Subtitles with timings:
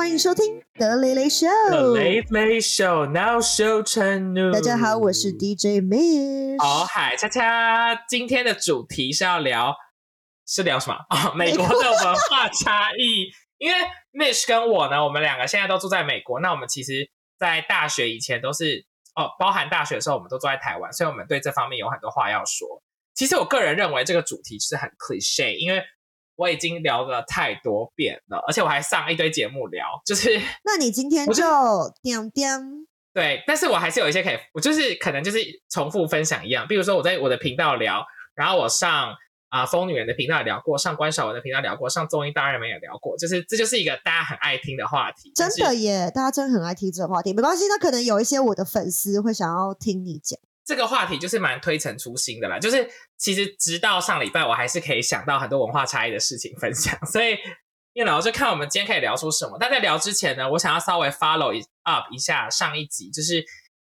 [0.00, 1.46] 欢迎收听德雷雷秀。
[1.68, 4.50] The Late Late Show now show 成怒。
[4.50, 6.56] 大家好，我是 DJ Mish。
[6.58, 9.76] 哦，嗨，恰恰，今天的主题是要聊，
[10.46, 10.96] 是聊什么？
[11.14, 13.30] 哦，美国的文化差异。
[13.60, 13.76] 因为
[14.14, 22.82] Mish 跟我呢，我们两个现在都住在美国，那我们其实，在大学以前都是哦，包含大学的时候，我们都住在台湾，所以我们对这方面有很多话要说。
[23.14, 25.84] 其实我个人认为这个主题是很 cliche，因为
[26.40, 31.44] 我已经聊了太多遍了，而且我还上一堆节目聊，就是 那你今天就
[32.02, 32.58] 点点
[33.12, 39.14] 对，但是我还是有一些可以，我就是可能就是重复分享一样，比如说我在我的频道聊，然后我上
[39.50, 47.34] 啊、疯女人的频道也聊过，上关少文的频道聊过，上综艺大热门也聊过，就是这就是一个大家很爱听的话题，真的耶，大家真的很爱听这个话题。
[47.34, 50.38] 没关系，那可能有一些我的粉丝会想要听你讲。
[50.70, 52.88] 这个话题就是蛮推陈出新的啦，就是
[53.18, 57.36] 其实直到上礼拜我还是可以想到很多文化差异的事情分享， 所以。
[57.92, 59.56] you know，就看我们今天可以聊出什么。
[59.58, 63.44] 但在聊之前呢，我想要稍微 follow up 一下上一集，就是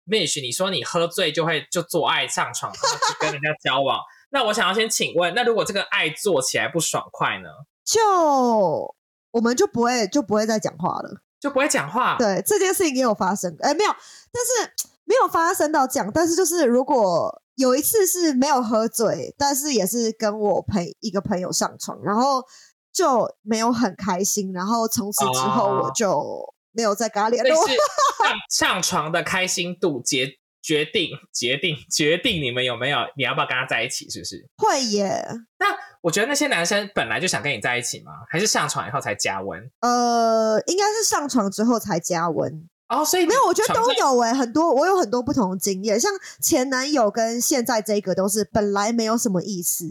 [0.06, 3.98] Mish，你说你喝醉就会就做爱上床，然后去跟人家交往。
[4.30, 7.48] 那我想要先请问，那如果这个爱做起来不爽快呢，
[7.86, 8.94] 就
[9.30, 11.22] 我们就不会就不会再讲话了。
[11.40, 12.16] 就不会讲话？
[12.18, 13.90] 对，这件事情也有发生，哎，没有，
[14.30, 14.72] 但是
[15.06, 16.10] 没有发生到这样。
[16.12, 22.42] 但是就是如果有一次是没有喝醉，但是也是跟我朋一个朋友上床，然后
[22.92, 27.50] 就没有很开心，然后从此之后哦我就没有再跟他联络。
[27.50, 27.78] 类似
[28.50, 30.28] 上上床的开心度决
[30.62, 34.48] 决定决定决定你们有没有你要不要跟他在一起，是不是？
[34.56, 35.24] 会耶，
[35.58, 35.66] 那
[36.02, 38.12] 我觉得那些男生本来就想跟你在一起吗？
[38.28, 39.70] 还是上床以后才加温？
[39.80, 42.68] 呃，应该是上床之后才加温。
[42.88, 49.84] 哦，所以没有，我觉得都有哎、很多我有很多不同的经验，像前男友跟现在这个都是本来没有什么意思，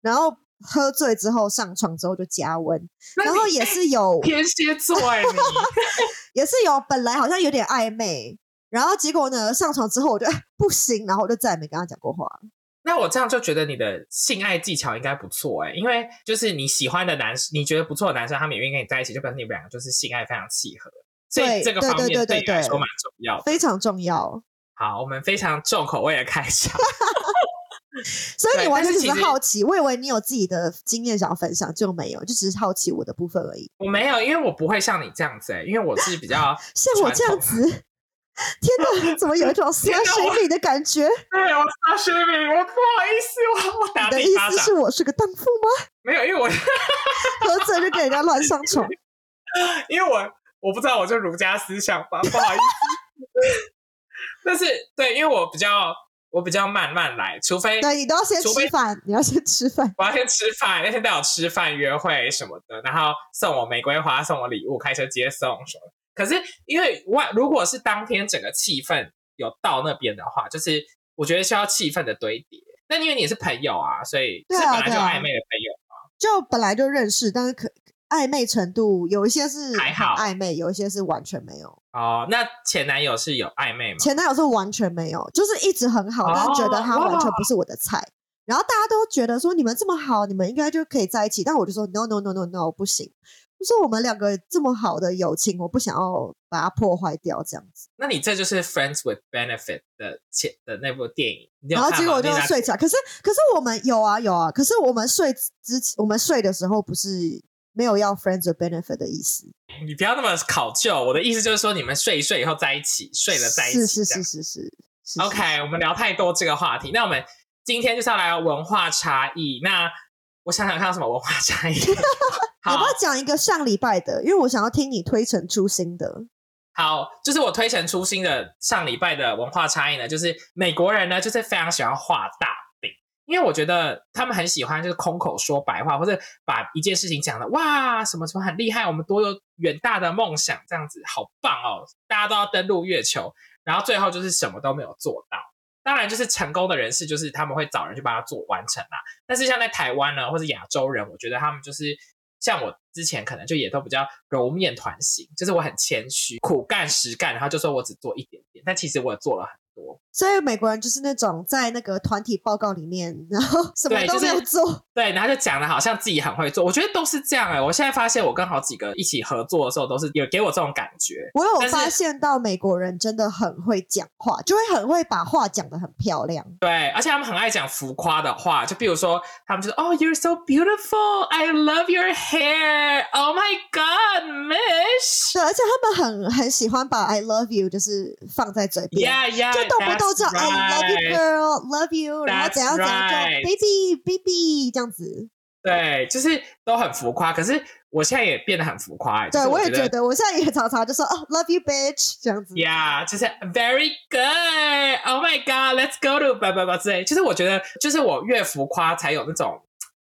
[0.00, 8.38] 然后喝醉之后上床之后就加温，然后也是有天蝎座 哎，你也是有本来好像有点暧昧，
[8.70, 12.26] 然后结果呢上床之后我就、哎不行，然后我就再也没跟他讲过话。
[12.84, 20.88] 那我这样就觉得你的性爱技巧应该不错哎，因为就是你喜欢的男生，你觉得不错的男生，他们也愿意跟你在一起，就表示你们两个就是性爱非常契合，
[21.28, 23.42] 所以这个方面对对对对对你来说蛮重要的。
[23.42, 24.42] 非常重要，
[24.74, 26.78] 好，我们非常重口味的开场。
[28.36, 33.70] 所以你完全只是好奇，我以为你有自己的经验想要分享，就没有，就只是好奇我的部分而已。
[33.78, 38.70] 我没有，因为我不会像你这样子哎，因为我是比较 像我这样子，天
[39.04, 41.08] 哪， 怎么有一种 a 我 s 的感觉？
[41.30, 43.40] 对我打水米，我不好意思，
[43.72, 44.74] 我我打你的意思是。
[44.74, 45.86] 我是个荡妇吗？
[46.02, 48.86] 没有，因为我喝醉就跟人家乱上床？
[49.88, 50.18] 因为我
[50.66, 52.62] 我不知道，我就儒家思想吧，不好意思。
[54.44, 54.64] 但是
[54.96, 55.94] 对，因为我比较
[56.30, 59.94] 我比较慢慢来，除非对你都要先吃饭，你要先吃饭。
[59.96, 65.92] 我要先吃饭，那天带我吃饭、约会什么的，然后送我玫瑰花、送我礼物、开车接送什么的。
[66.14, 70.82] 可是因为外如果是当天整个气氛有到那边的话，就是
[71.14, 72.60] 我觉得需要气氛的堆叠。
[72.88, 75.94] 那因为你也是朋友啊，所以对是本来就暧昧的朋友啊。
[76.18, 77.68] 就本来就认识，但是可
[78.08, 81.68] 暧昧程度有一些是很还好暧昧，有一些是完全没有。
[81.92, 83.98] 哦，那前男友是有暧昧吗？
[83.98, 88.06] 前男友是完全没有，就是一直很好，但是觉得他哦完全不是我的菜。
[88.44, 93.12] 然后大家都觉得说你们这么好，你们应该就可以在一起，但我就说 no no no no no 不行，
[93.58, 97.88] 就是我们两个这么好的友情，我不想要把它破坏掉这样子。
[97.96, 102.76] 那你这就是 Friends with Benefit 的前的那部电影，然后结果就睡起来。
[102.76, 105.32] 可是可是我们有啊有啊，可是我们睡
[105.64, 107.42] 之前，我们睡的时候不是
[107.76, 109.44] 没有要 friends with benefit 的意思，
[109.86, 110.98] 你不要那么考究。
[110.98, 113.80] 我的意思就是说，你们睡一睡以后在一起，睡了在一起。
[113.80, 114.72] 是是是是是
[115.04, 115.20] 是。
[115.20, 117.22] OK，我们聊太多这个话题，那我们
[117.64, 119.60] 今天就是要来文化差异。
[119.62, 119.90] 那
[120.44, 121.74] 我想想看有什么文化差异。
[122.64, 124.22] 好要不要讲一个上礼拜的？
[124.24, 126.24] 因为我想要听你推陈出新的。
[126.72, 132.65] 好，就是我推陈出新的上礼拜的文化差异呢，就是美国人呢就是非常喜欢画大饼，
[133.26, 143.34] 因为我觉得他们很喜欢就是空口说白话，或者把一件事情讲的哇什么什么很厉害，我们多有远大的梦想，这样子好棒哦，大家都要登陆月球，
[143.64, 145.38] 然后最后就是什么都没有做到。
[145.82, 148.98] 当然，就是成功的人士，就是他们会找人去帮他做完成啦。
[149.24, 151.96] 但是像在台湾呢，或者亚洲人，我觉得他们就是
[152.40, 160.00] 像我之前可能就也都比较揉面团型，就是我很谦虚，苦干实干，然后就说我只做一点点，但其实我做了很多。
[160.10, 171.30] 所以美国人就是那种在那个团体报告里面，然后什么都没有做，对，然后就讲的好像自己很会做，我觉得都是这样哎、我现在发现我跟好几个一起合作的时候，都是有给我这种感觉。
[171.34, 176.42] 我有发现到美国人真的很会讲话，就会很会把话讲的很漂亮。
[176.60, 185.32] 对，而且他们很爱讲浮夸的话，就比如说他们就说哦、y o u r e so beautiful, I love your hair，girl，Oh my God，Miss。
[185.34, 189.10] 对，而且他们很很喜欢把 I love you 就是放在嘴边。
[189.10, 189.52] Yeah, yeah.
[189.52, 195.28] 就动不动就 I love you girl, love you，然后怎样怎样就 baby baby 这样子。
[195.62, 197.32] 对，就是都很浮夸。
[197.32, 197.60] 可是
[197.90, 202.54] 我现在也变得很浮夸、欸，就对，是我也觉得，我现在也常常就说哦，love you bitch 这样子。
[202.54, 205.00] Yeah，就是 very good。
[205.04, 207.02] Oh my God，Let's go to 叭叭叭之类。
[207.02, 209.60] 就是我觉得，就是我越浮夸，才有那种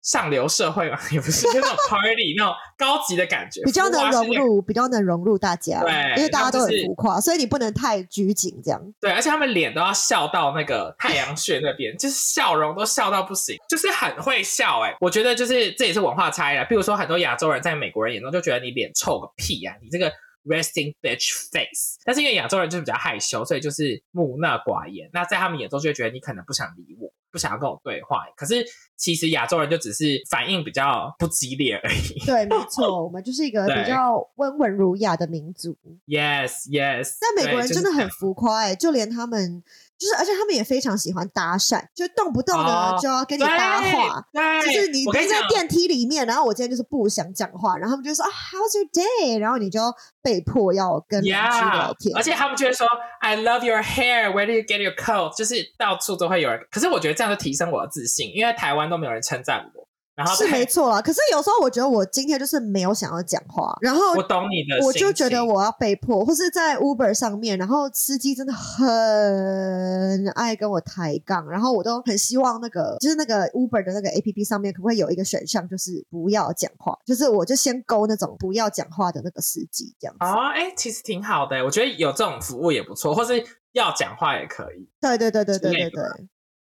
[0.02, 8.82] 上流社会嘛， 也不是，就那种 party 那种高级的感觉，比较能融入，比较能融入大家，对因为大家都很浮夸，所以你不能太拘谨这样。
[9.00, 16.64] 对，而且他们脸都要笑到那个太阳穴那边， 就是笑容都笑到不行，就是很会笑哎、我觉得就是这也是文化差异啦。
[16.64, 20.12] 比如说很多亚洲人在美国人眼中就觉得你脸臭个屁呀、你这个
[20.46, 21.98] resting bitch face。
[22.06, 25.10] 但是因为亚洲人就是比较害羞，所以就是木讷寡言。
[25.12, 28.24] 那在他们眼中就会觉得你可能不想理我，不想要跟我对话。
[28.36, 28.66] 可是
[28.96, 32.20] 其实亚洲人就只是反应比较不激烈而已。
[32.26, 35.76] 对，没错，我们就是一个比较温文儒雅的民族。
[36.08, 37.18] Yes, yes。
[37.20, 39.64] 但美国人真的很浮夸哎、就连他们
[40.00, 44.26] 就是，而且他们也非常喜欢搭讪，就动不动呢、哦就要跟你搭话。
[44.64, 49.38] 就是你你，在电梯里面，然后我今天就是不想讲话，然后他们就说啊，How's your day？
[49.38, 49.82] 然后你就
[50.22, 52.16] 被迫要跟邻居聊 Yeah，天。
[52.16, 52.88] 而且他们就会说
[53.20, 54.32] I love your hair.
[54.32, 55.36] Where did you get your coat？
[55.36, 56.62] 就是到处都会有人。
[56.72, 59.89] 可是我觉得这样就提升我的自信，因为台湾都没有人称赞我。
[60.20, 65.40] 然后是没错啊，可是有时候我觉得我今天就是没有想要讲话，然后我懂你的，我就觉得。
[65.50, 80.26] 我要被迫，或是在 Uber 上面，然后司机真的很爱跟我抬杠，然后我都很希望那个就是那个 Uber 的那个 APP 上面可不可以有一个选项，就是不要讲话，就是我就先勾那种不要讲话的那个司机这样子。
[80.26, 84.88] 哦，哎，其实挺好的，我觉得有这种服务也不错，或是要讲话也可以。
[85.00, 86.04] 对对对对对对对，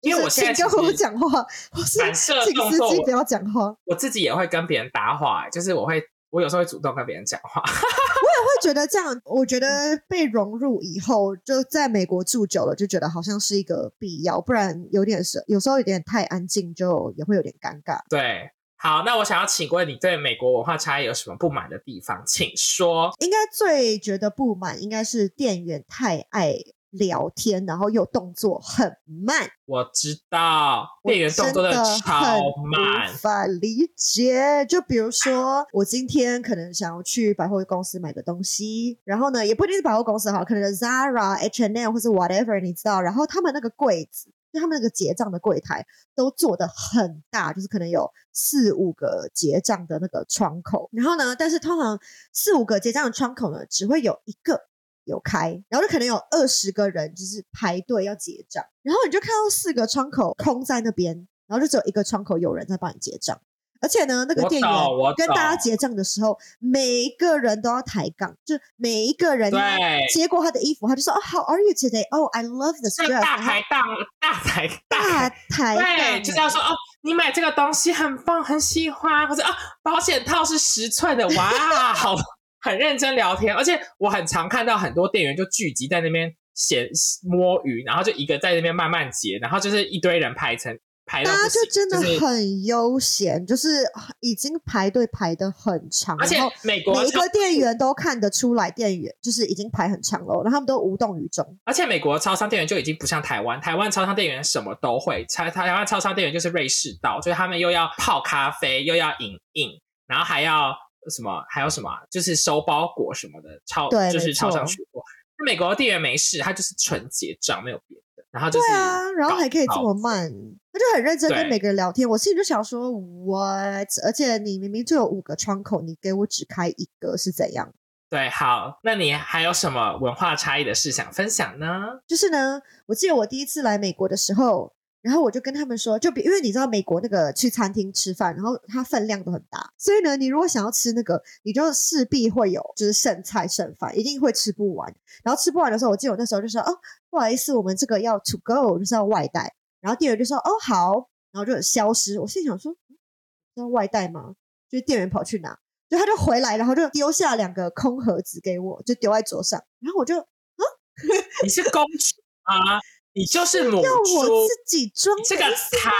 [0.04, 3.74] 因为我就是现在其请跟我讲话，我是反射请动作我司机不要讲话。
[3.84, 7.62] 我自己也会跟别人搭话，就是我会，我有时候会主动跟别人讲话。
[7.64, 17.98] 我也会觉得这样，我觉得被融入以后，就在美国住久了，就觉得好像是一个必要，不然有点是有时候有点太安静，就也会有点尴尬。
[18.08, 22.22] 对，好，那我想要请问你对美国文化差异有什么不满的地方？
[22.26, 23.12] 请说。
[23.20, 26.54] 应该最觉得不满应该是店员太爱
[26.94, 34.66] 聊天，然后又动作很慢，我知道我店员动作真的超很慢无，法理解。
[34.66, 44.30] 就比如说，我今天可能想要去百货公司买个东西，然后呢，也不一定是百货公司哈，可能是 Zara、H&M 或是 whatever，你知道，然后他们那个柜子。
[44.52, 50.88] 就他们那个结账的柜台都做的很大，就是可能有四五个结账的那个窗口。
[50.92, 51.98] 然后呢，但是通常
[52.32, 54.60] 四五个结账的窗口呢，只会有一个
[55.04, 63.40] 有开，然后就可能有二十个人就是排队要结账，然后你就看到四个窗口空在那边，然后就只有一个窗口有人在帮你结账。
[63.80, 64.70] 而且呢，那个店员
[65.14, 69.60] 跟大家结账的时候，每一个人都要抬杠，就每一个人对
[70.10, 72.02] 接过他的衣服，他就说：“哦、h o w are you today?
[72.08, 73.82] Oh, I love this 这 dress。”大抬杠，
[74.18, 79.50] 大抬 大大抬杠对，就是要说哦，你买这个东西很棒，很喜欢，或者啊，
[79.82, 82.16] 保险套是十寸的，哇，好，
[82.64, 83.54] 很认真聊天。
[83.54, 86.88] 而且我很常看到很多店员就聚集在那边闲
[87.22, 93.84] 摸鱼，然后就一个在那边慢慢结，然后就是一堆人排成排到大家就真的很悠闲，就是
[94.20, 101.44] 已经排队排的很长，而且美国每一个店员都看得出来，店员就是已经排很长了，然后他们都无动于衷。
[101.64, 109.72] 而且美国超商店员就已经不像台湾，台湾超商店员什么都会，台台湾超商店员就是瑞士刀，就是他们又要泡咖啡，又要饮饮，
[110.06, 110.74] 然后还要
[111.10, 115.02] 什么，还有什么啊，就是收包裹什么的，超对就是超商错学过。
[115.38, 120.30] 那美国的店员没事，他就是纯结账，没有别的，然后就是对啊，然后还可以这搞么慢，
[120.72, 122.08] 他就很认真跟每个人聊天。
[122.08, 122.92] 我心里就想说
[123.26, 123.88] ，what？
[124.04, 127.72] 而且你明明就有五个窗口，你给我只开一个是怎样？
[128.10, 131.66] 对，好，那你还有什么文化差异的事想分享呢？
[132.06, 134.73] 就是呢，我记得我第一次来美国的时候，
[135.04, 144.90] 然后我就跟他们说，就比因为你知道美国那个去餐厅吃饭，然后它分量都很大，所以呢，你如果想要吃那个，你就势必会有就是剩菜剩饭，一定会吃不完。
[145.22, 146.78] 然后吃不完的时候，我记得我那时候就说，哦，
[147.10, 149.54] 不好意思，我们这个要 to go，就是要外带。
[149.82, 152.18] 然后店员就说，哦，好，然后就消失。
[152.18, 152.74] 我心想说，
[153.56, 154.34] 要外带吗？
[154.70, 155.58] 就是店员跑去拿，
[155.90, 160.64] 就他就回来，然后就丢下两个空盒子给我，就丢在桌上，然后我就啊
[161.44, 162.80] 你是公主啊，
[163.14, 165.90] 你就是母要我猪，自己装这个才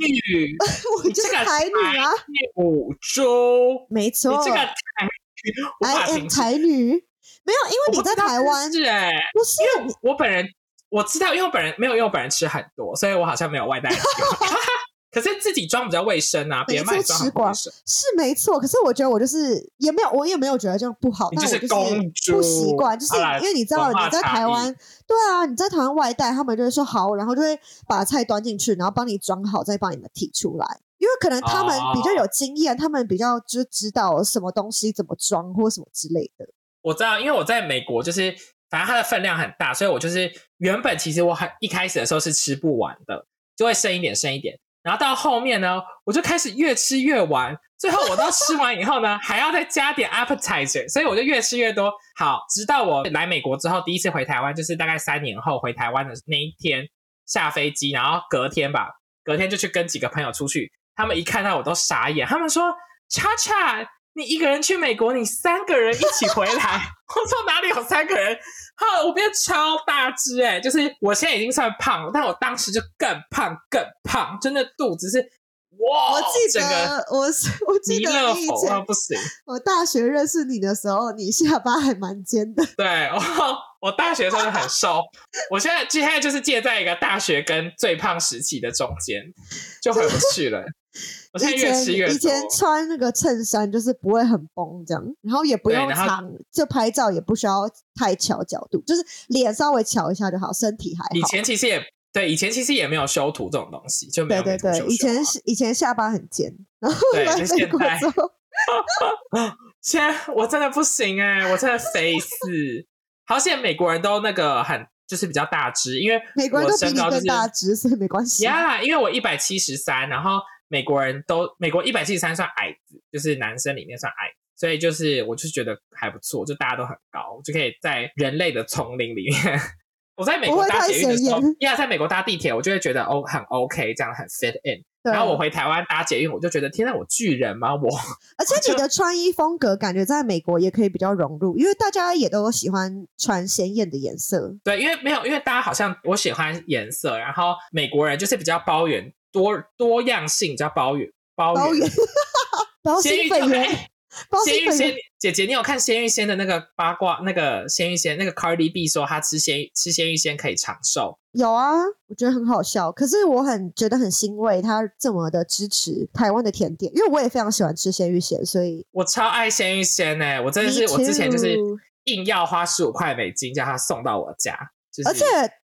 [0.00, 0.56] 女，
[0.96, 2.10] 我就是这个台女啊，
[2.54, 5.50] 母猪，没错，你这个才女
[5.80, 7.04] I am 平时台女。
[7.44, 10.46] 没有，因为你在台湾，是哎、不是因为我本人
[10.88, 13.90] 我知道，因为我本人没有，因为我本人吃很多，所以我好像没有外带
[15.12, 17.54] 可是自己装比较卫生啊，别人帮你装。
[17.54, 24.74] 是没错，可是我觉得我就是也没有，我也没有觉得这样不好，但我就是不习惯，就是因为你知道你在台湾，
[25.06, 30.80] 对啊，你在台湾外带，他们就会说好，然后就会把菜端进去，然后帮你装好，再帮你们提出来。
[30.96, 36.46] 因为可能他们比较有经验，他们比较就知道什么东西怎么装或什么之类的。
[36.80, 38.32] 我知道，因为我在美国，就是
[38.70, 43.26] 反正它的分量很大，所以我就是原本其实我很一开始的时候是吃不完的，
[43.56, 51.92] 就会剩一点剩一点，然后到后面呢，我就开始越吃越完，最后我到吃完以后呢，还要再加点 appetizer，所以我就越吃越多。
[52.16, 56.84] 好，直到我来美国之后，第一次回台湾，就是大概三年后回台湾的那一天
[57.26, 58.88] 下飞机，然后隔天吧，
[59.24, 62.74] 隔天就去跟几个朋友出去，他们一看到我都傻眼，他们说
[63.08, 66.52] ：“恰恰，你一个人去美国，你三个人一起回来。
[67.14, 68.36] ”我说哪里有三个人？
[68.76, 75.18] 哈，我变超大只哎、就是我现在已经算胖了，但我当时就更胖更胖，真的肚子是
[75.78, 79.18] 哇，我记整个得我是我记得你以勒佛到前不行。
[79.46, 82.62] 我大学认识你的时候，你下巴还蛮尖的。
[82.76, 85.00] 对，我我大学的时候就很瘦，
[85.50, 89.22] 我现在现在就是介在一个大学跟最胖时期的中间，
[89.82, 90.62] 就回不去了。
[91.32, 92.14] 我现在以越吃越多。
[92.14, 101.10] 前以前穿那个衬衫就是不会很崩这样，然后也不用长，就拍照也不需要太翘角度，就是脸稍微翘一下就好，身体还好。
[101.14, 101.82] 以前其实也
[102.12, 108.30] 对，以前其实也没有修图这种东西，就没有对对以前以前下巴很尖，然后对来美国就现在之后，
[109.80, 112.86] 现在我真的不行哎、我真的肥死。
[113.24, 118.44] 好在美国人都那个很就是比较大只，因为我美国人都比你更大只，所以没关系。
[118.44, 120.32] 呀因为我一百七十三，然后
[120.72, 129.36] 美国人都美国一百七十三算矮子，就是男生里面算矮，所以就是我就是觉得还不错，就大家都很高，就可以在人类的丛林里面。
[130.16, 134.82] 我在美国搭捷运的时候显眼，呀，在美国搭地铁，我就会觉得哦很 OK，这样很 fit in。
[135.02, 137.74] 然后我回台湾搭捷运，我就觉得天呐，我巨人吗？
[137.76, 137.90] 我
[138.38, 144.56] 而且你的穿衣风格感觉在美国也可以比较融入，因为大家也都喜欢穿鲜艳的颜色。
[144.64, 151.90] 对，因为没有，因为大家好像我喜欢颜色，然后美国人就是比较包圆多多样性，比较包圆包圆
[153.02, 153.88] 鲜心 粉圆，芋就哎
[154.28, 157.20] 包鲜芋仙姐姐，你有看鲜芋仙的那个八卦？
[157.24, 161.18] 那个鲜芋仙，那个 Cardi B 说她吃鲜吃鲜芋仙可以长寿。
[161.32, 161.72] 有啊，
[162.08, 162.92] 我觉得很好笑。
[162.92, 171.56] 可是我很觉得很欣慰，他这么的支持台湾的甜点，因为我也非常喜欢吃鲜芋仙，所以我超爱鲜芋仙呢、我真的是我之前就是
[172.04, 174.54] 硬要花十五块美金叫他送到我家，
[174.92, 175.24] 就是、而且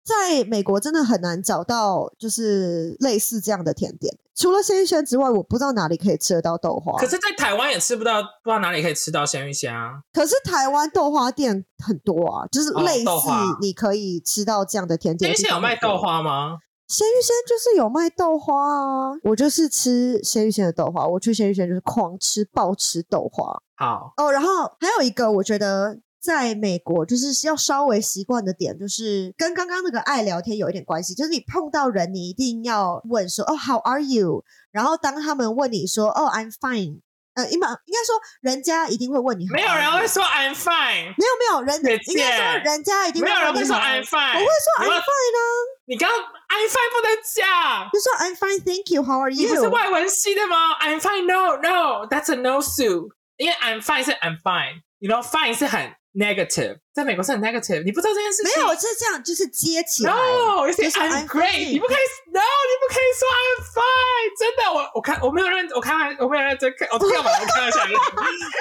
[0.06, 4.16] 在美国真的很难找到就是类似这样的甜点。
[4.36, 6.94] 除了鲜芋仙之外，我不知道哪里可以吃得到豆花。
[7.00, 10.02] 可是，在台湾也吃不到，不知道哪里可以吃到鲜芋仙啊。
[10.14, 13.30] 可是台湾豆花店很多啊，就是哦类似
[13.62, 15.34] 你可以吃到这样的甜点。
[15.34, 15.98] 鲜芋仙有卖豆？
[15.98, 16.58] 花吗？
[16.88, 24.32] 鲜芋仙就是有卖豆花啊，我就是吃鲜芋仙的豆花，我去鲜芋仙就是狂吃暴吃豆花好，哦。
[24.32, 34.44] 然后还有一个，我觉得在美国就是要稍微习惯的点，就是跟刚刚那个爱聊天有一点关系，就是你碰到人，你一定要问说哦，How are you？
[34.72, 37.02] 然后当他们问你说哦，I'm fine，
[37.36, 39.92] 呃，应该应该说人家一定会问你没有人 you？
[39.92, 44.34] 会说 I'm fine，没有没有人姐应该说人家一定没有人会说 I'm fine。
[44.34, 45.40] 我会说 I'm fine 啊，
[45.86, 49.04] 你刚刚 I'm fine 不能讲，就说 I'm fine, thank you.
[49.04, 49.70] How are 你不是 you？
[49.70, 53.10] 外文系的吗？I'm fine, no, no, that's a no Sue。
[53.38, 58.64] 因为 I'm fine 是 I'm fine，you know fine 是很 negative，在美国是很 negative，你不知道这件事情？
[58.64, 60.12] 没有，就是这样，就是接起来。
[60.12, 67.30] No，你就是是 I'm great，fine 你不可以，No，你不可以说 I'm fine，真的，我我看我没有认，我看完我没有认真看，我干嘛？
[67.30, 67.80] 我看玩笑，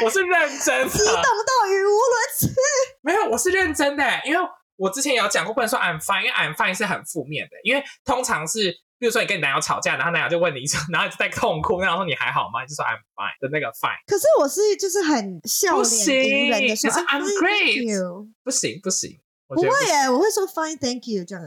[0.05, 2.53] 我是认真激动的，到语无伦次。
[3.03, 12.63] 没有，我是认真的，因为我之前有讲过，不能说 I'm fine，因为 I'm fine 是很负面的，因为通常是，比如说你跟你男友吵架，然后男友就问你说，然后你就在痛哭，然后说你还好吗？
[12.63, 18.29] 你就说 I'm fine 的那个 fine，可是我是就是很笑脸迎人的是 I'm great。
[18.43, 21.45] 不行不行，不会耶，我会说 fine, thank you 这样。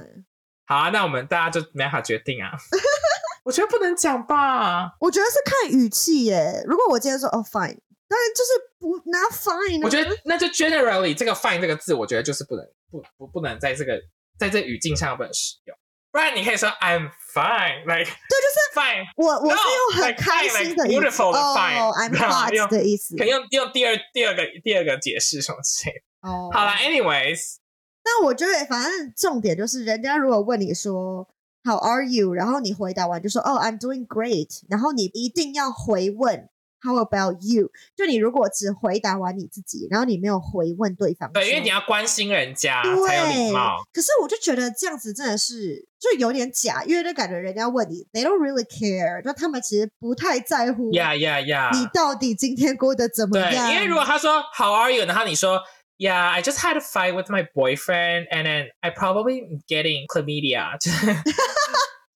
[0.65, 2.51] 好啊，那我们大家就没法决定啊，
[3.45, 4.91] 我觉得不能讲吧。
[4.99, 6.61] 我觉得是看语气耶。
[6.67, 7.77] 如果我今天说哦 fine，
[8.09, 9.85] 当然就是不拿 fine 啊。
[9.85, 13.97] 我觉得那就 generally 这个 fine 这个字，我觉得就是不能不不不能在这个
[14.37, 15.77] 在这语境上不能使用，
[16.17, 23.15] 不然你可以说 I'm fine，like 对，就是 fine，我我是用很 like 开 fine，心的 like 语 beautiful 的哦 fine，，I'm 然后用 hot 的意思。
[23.15, 23.23] 可。
[23.23, 26.27] 以用用第二第二个第二个解释什么之类的。
[26.27, 27.57] 哦，好了，anyways，
[28.03, 31.29] 那我觉得反正重点就是，人家如果问你说
[31.63, 36.49] How are you，然后你回答完就说哦 I'm doing great，然后你一定要回问
[36.87, 37.69] How about you？
[37.97, 43.83] 就你如果只回答完你自己，然后你没有回问对方，对，因为你要关心人家才有礼貌。
[43.91, 50.89] 可是我就觉得这样子真的是就有点假，因为就感觉人家问你，they don't really care，就他们其实不太在乎。
[50.93, 51.69] 呀呀呀！
[51.73, 53.73] 你到底今天过得怎么样？
[53.73, 55.03] 因为如果他说 How are you？
[55.03, 55.61] 然后你说
[55.99, 60.77] Yeah, I just had a fight with my boyfriend, and then I probably getting chlamydia.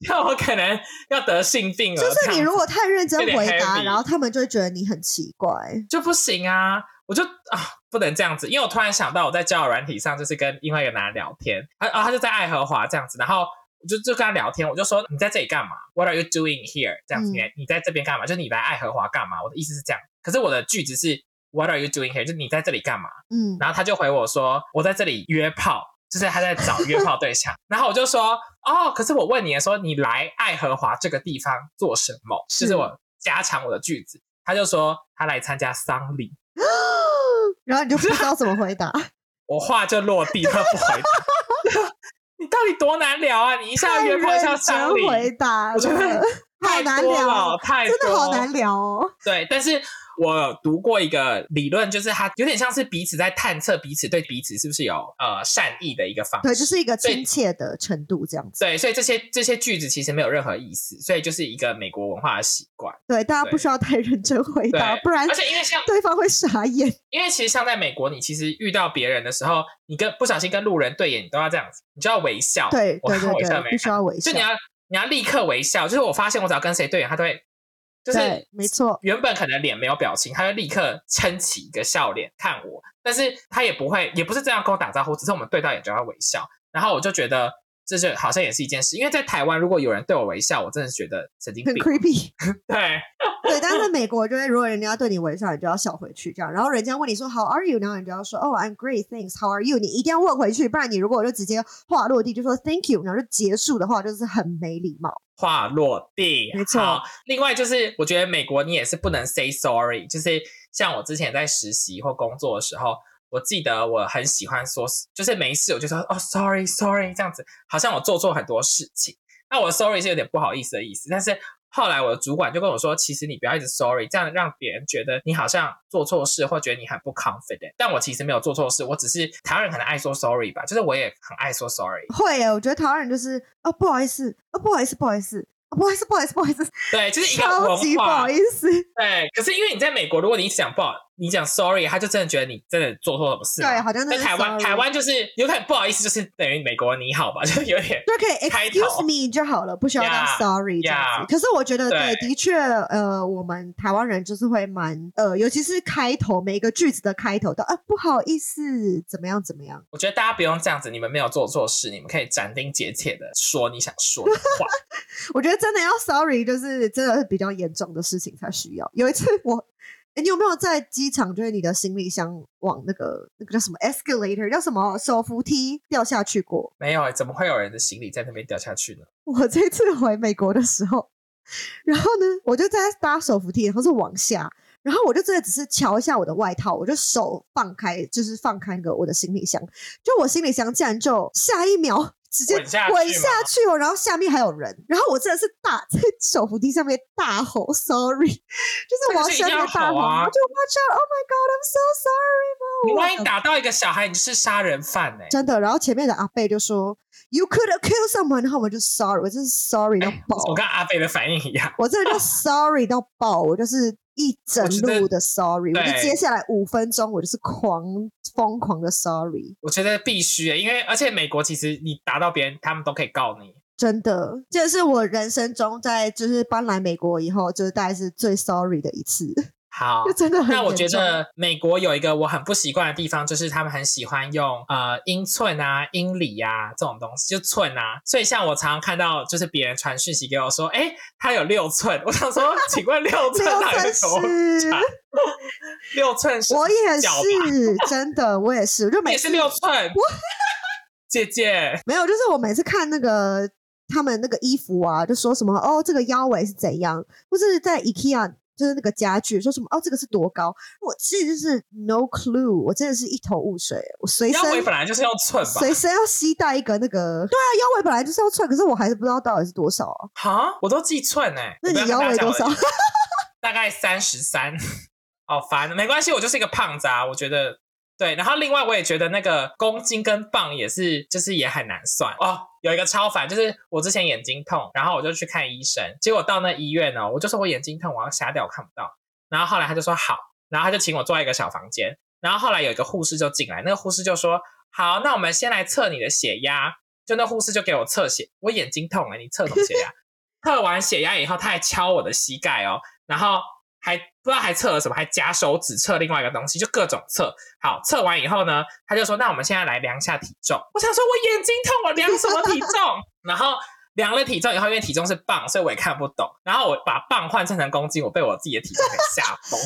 [0.10, 0.79] 那我可能
[1.10, 2.01] 要得性病了。
[2.01, 5.53] 就是你如果太认真回答，然后他们就会觉得你很奇怪，
[5.89, 6.81] 就不行啊！
[7.05, 16.96] 我就啊，不能这样子，因为我突然想到，我在交友软体上就是跟另外一个男人聊天，他啊，他就在爱荷华这样子，然后我就就跟他聊天，我就说你在这里干嘛？What are you doing here？
[17.08, 18.25] 这样子，你你在这边干嘛？
[18.25, 19.43] 就是你来爱荷华干嘛？
[19.43, 22.25] 我的意思是这样，可是我的句子是 What are you doing here？
[22.25, 23.10] 就你在这里干嘛？
[23.29, 25.90] 嗯，然后他就回我说我在这里约炮。
[26.12, 28.38] 就是他在找约炮对象，然后我就说
[28.68, 32.46] 哦，可是我问你说你来爱荷华这个地方做什么？
[32.50, 36.34] 就是我加强我的句子，他就说他来参加丧礼，
[37.63, 38.91] 然后你就不知道怎么回答，
[39.48, 41.80] 我话就落地，他不回答，
[42.38, 43.56] 你到底多难聊啊？
[43.56, 46.22] 你一下约炮，一下丧礼，回答，我觉得
[46.60, 49.10] 太难聊，太真的好难聊哦。
[49.24, 49.82] 对，但是。
[50.20, 58.63] 我读过一个理论，就是它有点像是彼此在探测彼此对彼此是不是有呃善意的一个方式，对，就是一个亲切的程度这样子。
[58.63, 62.94] 对，所以这些这些句子其实没有任何意思，所以就是一个美国文化的习惯。
[63.08, 66.94] 对，大家不需要太认真回答，不然而且因为像对方会傻眼。
[67.10, 72.70] 因为其实像在美国，你其实遇到别人的时候，你跟不小心跟路人对眼，你都要这样子，你就要微笑。
[72.72, 74.50] 对对对对，必须要微笑，就你要
[74.89, 75.88] 你要立刻微笑。
[75.88, 77.41] 就是我发现，我只要跟谁对眼，他都会。
[78.03, 78.20] 就是
[78.51, 87.51] 没错，原本可能脸没有表情，他就立刻撑起一个笑脸看我，但是他也不会，也不是这样跟我打招呼，只是我们对到眼就要微笑，然后我就觉得
[87.86, 92.30] 这就好像也是一件事，因为在台湾如果有人对我微笑，我真的觉得神经病，很 creepy，
[92.68, 92.78] 对。
[93.44, 96.52] 对，但是美国就是，如果人家对你微笑，你就要笑回去，这样。
[96.52, 97.80] 然后人家问你说 How are you？
[97.80, 99.38] 然后你就要说 Oh, I'm great, thanks.
[99.38, 99.78] How are you？
[99.80, 105.22] 你一定要问回去，不然你如果就直接话落地就说 Thank you，然后就结束的话，就是很没礼貌。
[105.36, 107.02] 话落地，没错。
[107.26, 110.08] 另外就是，我觉得美国你也是不能 say sorry。
[110.08, 110.40] 就是
[110.72, 112.96] 像我之前在实习或工作的时候，
[113.32, 119.17] 我记得我很喜欢说，就是没事我就说哦，sorry, sorry，这样子，好像我做错很多事情。
[119.50, 121.39] 那我 sorry 是有点不好意思的意思，但是。
[121.74, 127.74] 后来我的主管就跟我说：“其实你不要一直 sorry，这样让别人觉得你好像做错事，或觉得你很不 confident。
[127.78, 132.06] 但我其实没有做错事，我只是台湾人可能爱说 sorry 吧，就是我也很爱说 sorry。
[132.13, 136.70] 会耶，我觉得台湾人就是哦，不好意思，哦，不好意思，不好意思。”不好意思，不好意思，不好意思。
[136.91, 137.96] 对，就是一个文化。
[137.96, 138.70] 不好意思。
[138.70, 143.62] 对，可是因为你在美国，如果你讲不好，你讲 sorry，他就真的觉得你真的做错什么事。
[143.62, 151.34] 对，好像在台湾，台湾就是有点不好意思，就是等于美国你好吧，就有点就可以 excuse me 就好了，不需要讲 sorry 这样子。
[151.34, 159.84] 可是我觉得，对，的确，呃，我们台湾人就是会蛮呃，尤其是开头每一个句子的开头都啊不好意思，怎么样怎么样。
[159.91, 164.65] 我觉得大家不用这样子，你们没有做错事，你们可以斩钉截铁的说你想说的话。
[165.36, 168.89] 我觉得真的要 sorry，就是真的是比较严重的事情才需要。
[168.93, 169.63] 有一次我，
[170.15, 176.74] 你有没有在机场，就是你的行李箱往那个那个叫什么 escalator，叫什么手扶梯掉下去过？
[176.78, 179.06] 没有，怎么会有人的行李在那边掉下去呢？
[179.24, 181.10] 我这次回美国的时候，
[181.86, 184.52] 然后呢，我就在搭手扶梯，然后是往下，
[184.84, 189.62] 然后我就真的只是瞧一下我的外套，我就手放开，就是放开个我的行李箱，
[190.04, 192.15] 就我行李箱竟然就下一秒。
[192.32, 192.88] 直接滚下
[193.44, 199.96] 去哦，然后下面还有人，然后我真的是大在手扶梯上面大吼 sorry，就是我要下面大吼，
[200.32, 205.60] 就 watch out oh my god I'm so sorry 你万一打到一个小孩，你是杀人犯哎，真的。
[205.60, 206.98] 然后前面的阿贝就说
[207.30, 210.38] you could killed someone，然后我就 sorry，我真是 sorry 到 爆。
[210.48, 213.96] 我跟阿贝的反应一样，我真的就 sorry 到爆，我就是。
[214.15, 217.84] 一整路的 sorry，我就接下来五分钟，我就是狂
[218.36, 219.56] 疯狂的 sorry。
[219.62, 223.54] 我觉得必须，因为而且美国其实你打到别人，他们都可以告你。
[223.78, 229.34] 真的，这是我人生中在就是搬来美国以后，就是大概是最 sorry 的一次。
[229.73, 230.53] 好，真的很。
[230.53, 238.01] 那我觉得美国有一个我很不习惯的地方，就是他们很喜欢用呃英寸啊、英里啊这种东西，就寸啊。
[238.05, 241.99] 所以像我常常看到，就是别人传讯息给我说，哎，他有六寸。
[242.05, 244.19] 我想说，请问六寸哪个头？
[245.95, 246.53] 六寸是？
[246.53, 249.89] 我也是，真的，我也是，就每次六寸。
[251.10, 253.49] 姐姐没有，就是我每次看那个
[253.88, 258.34] 他们那个衣服啊，就说什么哦，这个腰围是怎样，或是在 IKEA。
[258.62, 260.56] 就是那个家具，说什么哦，这个是多高？
[260.80, 263.82] 我其实就是 no clue，我真的是一头雾水。
[264.00, 270.02] 我随身腰围本来就是要寸吧，随身要携带一个那个， 对啊，腰围本来就是要寸，可是我还是不知道到底是多少啊。
[270.13, 272.47] 哈，我都记寸哎，那你腰围多少？
[273.41, 274.54] 大概三十三，
[275.26, 277.58] 好烦，没关系，我就是一个胖子啊，我觉得
[277.97, 278.15] 对。
[278.15, 282.47] 然后另外我也觉得那个公斤跟磅也是，就是也很难算哦。
[282.62, 288.91] 有一个超烦，就是我之前眼睛痛，然后我就去看医生，结果到那医院呢，我就说我眼睛痛，我要瞎掉，我看不到。
[289.30, 290.17] 然后后来他就说好，
[290.49, 296.73] 然后他就请我坐在一个小房间，然后后来有一个护士就进来，那个护士就说好，那我们先来测你的血压。
[297.04, 299.89] 就那护士就给我测血，我眼睛痛了，你测什么血压？
[300.45, 303.41] 测完血压以后，他还敲我的膝盖哦，然后
[303.82, 307.34] 还不知道还测了什么，还夹手指测另外一个东西，就各种测。
[307.60, 312.70] 好，测完以后呢，他就说：“那我们现在来量一下体重。”我想说，我眼睛痛，我量什么体重？
[313.24, 313.58] 然后
[313.94, 316.30] 量了体重以后，因为体重是磅，所以我也看不懂。
[316.44, 319.60] 然后我把磅换算成公斤，我被我自己的体重给吓疯。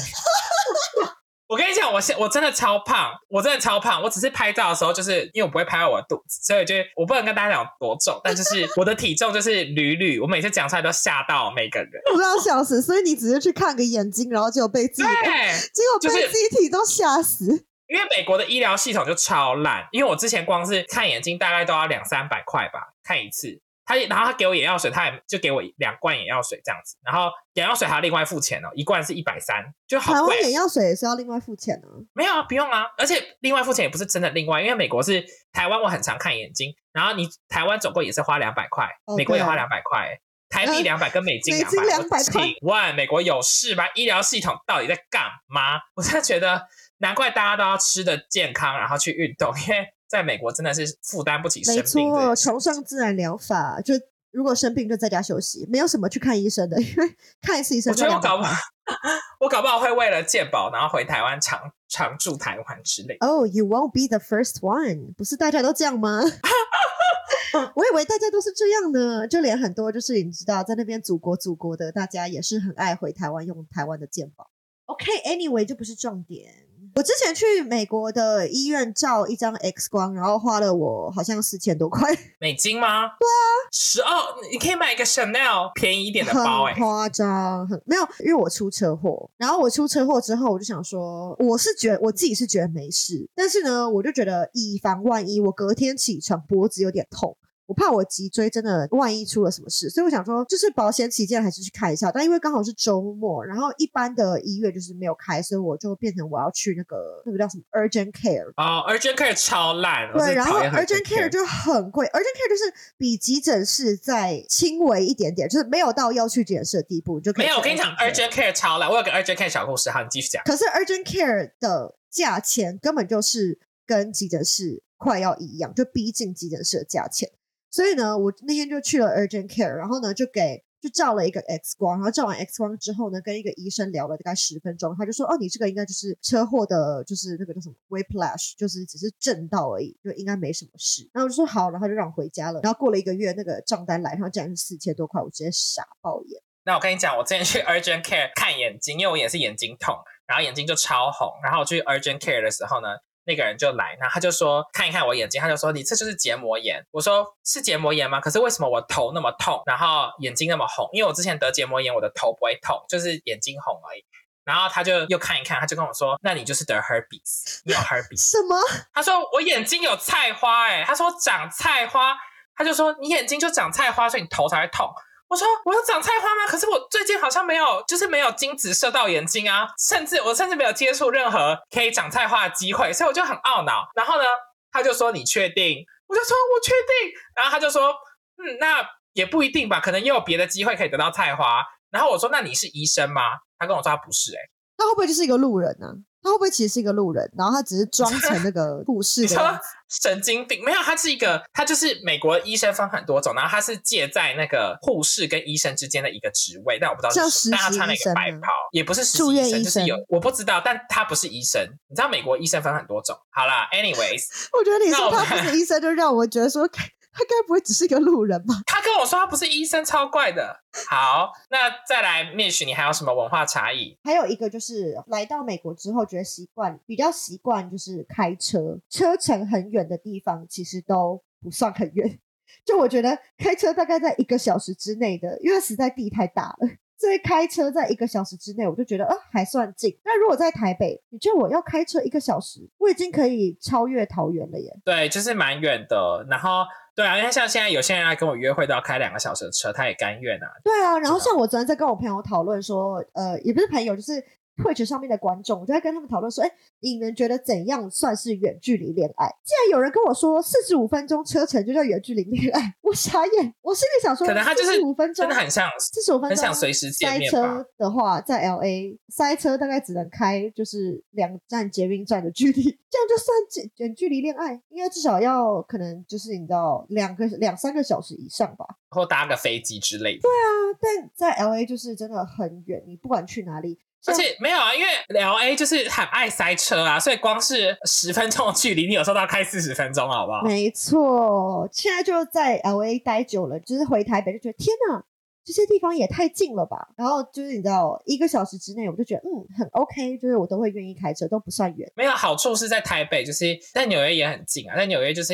[1.47, 4.01] 我跟你讲，我现我真的超胖，我真的超胖。
[4.01, 12.81] 我只是拍照的时候，就是因为我不会拍到我的肚子，所以就我不能跟大家讲多重，但就是 我的体重就是屡屡，我每次讲出来都吓到每个人，不要笑死。
[12.81, 17.45] 所以你只是去看个眼睛，然后就被自己，结果被自己体重吓死。
[17.87, 23.61] 因为美国的医疗系统就超烂，因为我之前光是看眼睛大概都要两三百块吧，看一次。
[23.85, 30.37] 他然后他给我眼药水，他也就给我两罐眼药水这样子，然后眼药水还要另外付钱哦，一罐是一百三，就好贵。
[30.37, 31.87] 台湾眼药水也是要另外付钱的？
[32.13, 40.17] 没有啊，不用啊，而且另外付钱也不是真的另外，因为美国是台湾，我很常看眼睛，然后你台湾总共也是花两百块，美国也花两百块，
[40.49, 43.85] 台币两百跟美 金两百，请问美国有事吗？
[43.93, 45.79] 医疗系统到底在干嘛？
[45.93, 46.67] 我真的觉得
[46.97, 49.94] 难怪大家都要吃的健康，然后去运动，因为。
[50.15, 53.93] 在美国真的是负担不起生病，没错，崇尚自然疗法，就
[54.31, 57.91] 如果生病就在家休息，没有什么去看医生的， 因为看一次医生。
[57.91, 58.55] 我觉得我搞不好，
[59.39, 63.17] 我搞不好会为了健保，然后回台湾常常住台湾之类。
[63.19, 66.21] Oh, you won't be the first one，不是大家都这样吗？
[67.75, 74.49] 我以为大家都是这样呢，就连很多就是你知道在那边祖国祖国的大家也是很爱回台湾用台湾的健保。
[74.87, 76.64] OK，Anyway，这不是重点。
[76.95, 83.07] 我之前去美国的医院照一张 X 光，然后花了我好像四千多块美金吗？
[83.19, 83.35] 对啊，
[83.69, 84.09] 十二，
[84.49, 97.35] 你可以买一个 Chanel 便宜一点的包，哎，夸张，很没有，因为我出车祸，然后我出车祸之后，我就想说，我是觉得我自己是觉得没事，但是呢，我就觉得以防万一，我隔天起床脖子有点痛。
[97.67, 102.11] 我怕我脊椎真的万一出了什么事，所以我想说，就是保险起见还是去看一下。
[102.11, 110.11] 但因为刚好是周末，然后一般的医院就是没有开，所以我就变成我要去那个那个叫什么 urgent care 哦，urgent care 超烂。
[110.13, 117.45] 对，然后 urgent care 就很贵，urgent care 就是比急诊室再轻微一点点，就是没有到要去急诊室的地步，就可以。
[117.45, 118.89] 没有，我跟你讲，urgent care 超烂。
[118.89, 120.43] 我有个 urgent care 小故事，好，你继续讲。
[120.45, 127.29] 可是 urgent care 的价钱根本就是跟急诊室快要一样，就逼近急诊室的价钱。
[127.75, 142.61] 所以呢，我那天就去了 urgent care，然后呢就给就照了一个 X 光，然后照完 X 光之后呢，跟一个医生聊了大概十分钟，他就说：“哦，你这个应该就是车祸的，就是那个叫什么 whiplash，就是只是震到而已，就应该没什么事。”然后我就说：“好。”然后就让我回家了。
[142.63, 146.41] 然后过了一个月，那个账单来，然后竟然是四千多块，我直接傻爆眼。
[146.63, 149.93] 那我跟你讲，我之前去 urgent care 看眼睛，因为我也是眼睛痛，
[150.25, 151.27] 然后眼睛就超红。
[151.43, 152.87] 然后我去 urgent care 的时候呢。
[153.25, 156.85] 那个人就来，然后他就说看一看我眼睛，他就说你这就是结膜炎。
[156.91, 158.19] 我说是结膜炎吗？
[158.19, 160.87] 可是为什么我头那么痛，然后眼睛那么红？
[160.93, 164.05] 因为我之前得结膜炎，我的头不会痛，就是眼睛红而已。
[164.43, 168.29] 然后他就又看一看，他就跟我说，那你就是得 herpes，你有 herpes。
[168.29, 168.55] 什么？
[168.93, 172.15] 他说我眼睛有菜花，哎，他说长菜花，
[172.55, 174.87] 他就说你眼睛就长菜花，所以你头才会痛。
[175.27, 176.45] 我说我有长菜花吗？
[176.47, 183.89] 可是我最近好像没有，就是没有精子射到眼睛啊，甚至我甚至没有接触任何可以长菜花的机会，所以我就很懊恼。
[183.95, 184.23] 然后呢，
[184.71, 185.83] 他就说你确定？
[186.07, 187.19] 我就说我确定。
[187.35, 187.89] 然后他就说
[188.37, 191.63] 嗯，那也不一定吧，可能也有别的机会可以得到菜花。
[191.89, 193.21] 然后我说那你是医生吗？
[193.57, 194.39] 他跟我说他不是，哎，
[194.77, 195.87] 那会不会就是一个路人呢？
[196.25, 199.21] 他会不会其实是一个路人，然后他只是装成那个护士？
[199.21, 199.39] 你说
[200.01, 200.63] 神经病？
[200.65, 207.57] 没有，他是一个，他就是美国医生分很多种，然后他是介在那个护士跟医生之间的一个职位，但我不知道是什么。
[207.57, 211.61] 他穿那个白袍，也不是住院医生，就是有我不知道，但他不是医生。
[211.87, 213.15] 你知道美国医生分很多种。
[213.29, 216.67] 好啦 a n y w a y s 我觉得你说他不是医生，就让我觉得说。
[217.17, 218.53] 他该不会只是一个路人吧？
[218.65, 220.61] 他跟我说他不是医生，超怪的。
[220.89, 223.97] 好，那再来，Mish，你还有什么文化差异？
[224.03, 232.19] 还有一个就是来到美国之后，觉得习惯比较习惯就是开车，车程很远的地方其实都不算很远。
[232.65, 236.67] 就我觉得开车大概在一个小时之内的，因为实在地太大了。
[236.97, 239.95] 所以开车在一个小时之内，我就觉得呃还算近。
[240.03, 244.73] 那如果在台北，你觉得我要开车一个小时，我已经可以超越桃园了耶。
[244.85, 246.25] 对，就是蛮远的。
[246.29, 246.63] 然后，
[246.95, 250.47] 对啊，因为像现在有些人来跟我约会都要开两个小时的车，他也甘愿啊。
[250.63, 254.23] 对啊，然后像我昨天在跟我朋友讨论说，呃，也不是朋友，就是
[254.57, 259.27] Twitch 上面的观众，我就在跟他们讨论说，哎，你们觉得怎样算是远距离恋爱？
[259.43, 267.65] 既然有人跟我说四十五分钟车程就叫远距离恋爱，我傻眼，我心里想说，可能他就是五分钟真的很像，四十五分钟，很想随时见塞车。
[267.77, 278.65] 的话，在 L A 塞车大概只能开就是两站捷运站的距离，这样就算远远距离恋爱，应该至少要可能就是你知道两个两三个小时以上吧。
[278.89, 280.21] 或搭个飞机之类的。
[280.21, 284.87] 对啊但在 L A 就是真的很远，你不管去哪里，而像且没有啊，因为
[285.19, 290.41] L A 就是很爱塞车啊，所以光是十分钟的距离，你有时候都要开四十分钟，好不好？
[290.43, 295.03] 没错，现在就在 L A 待久了，就是回台北就觉得天哪，
[295.43, 296.89] 这些地方也太近了吧。
[296.97, 301.91] 然后就是你知道，一个小时之内，我就觉得嗯很 OK，就是我都会愿意开车，都不算远。
[301.95, 305.33] 没有好处是在台北，就是在纽约也很近啊，在纽约就是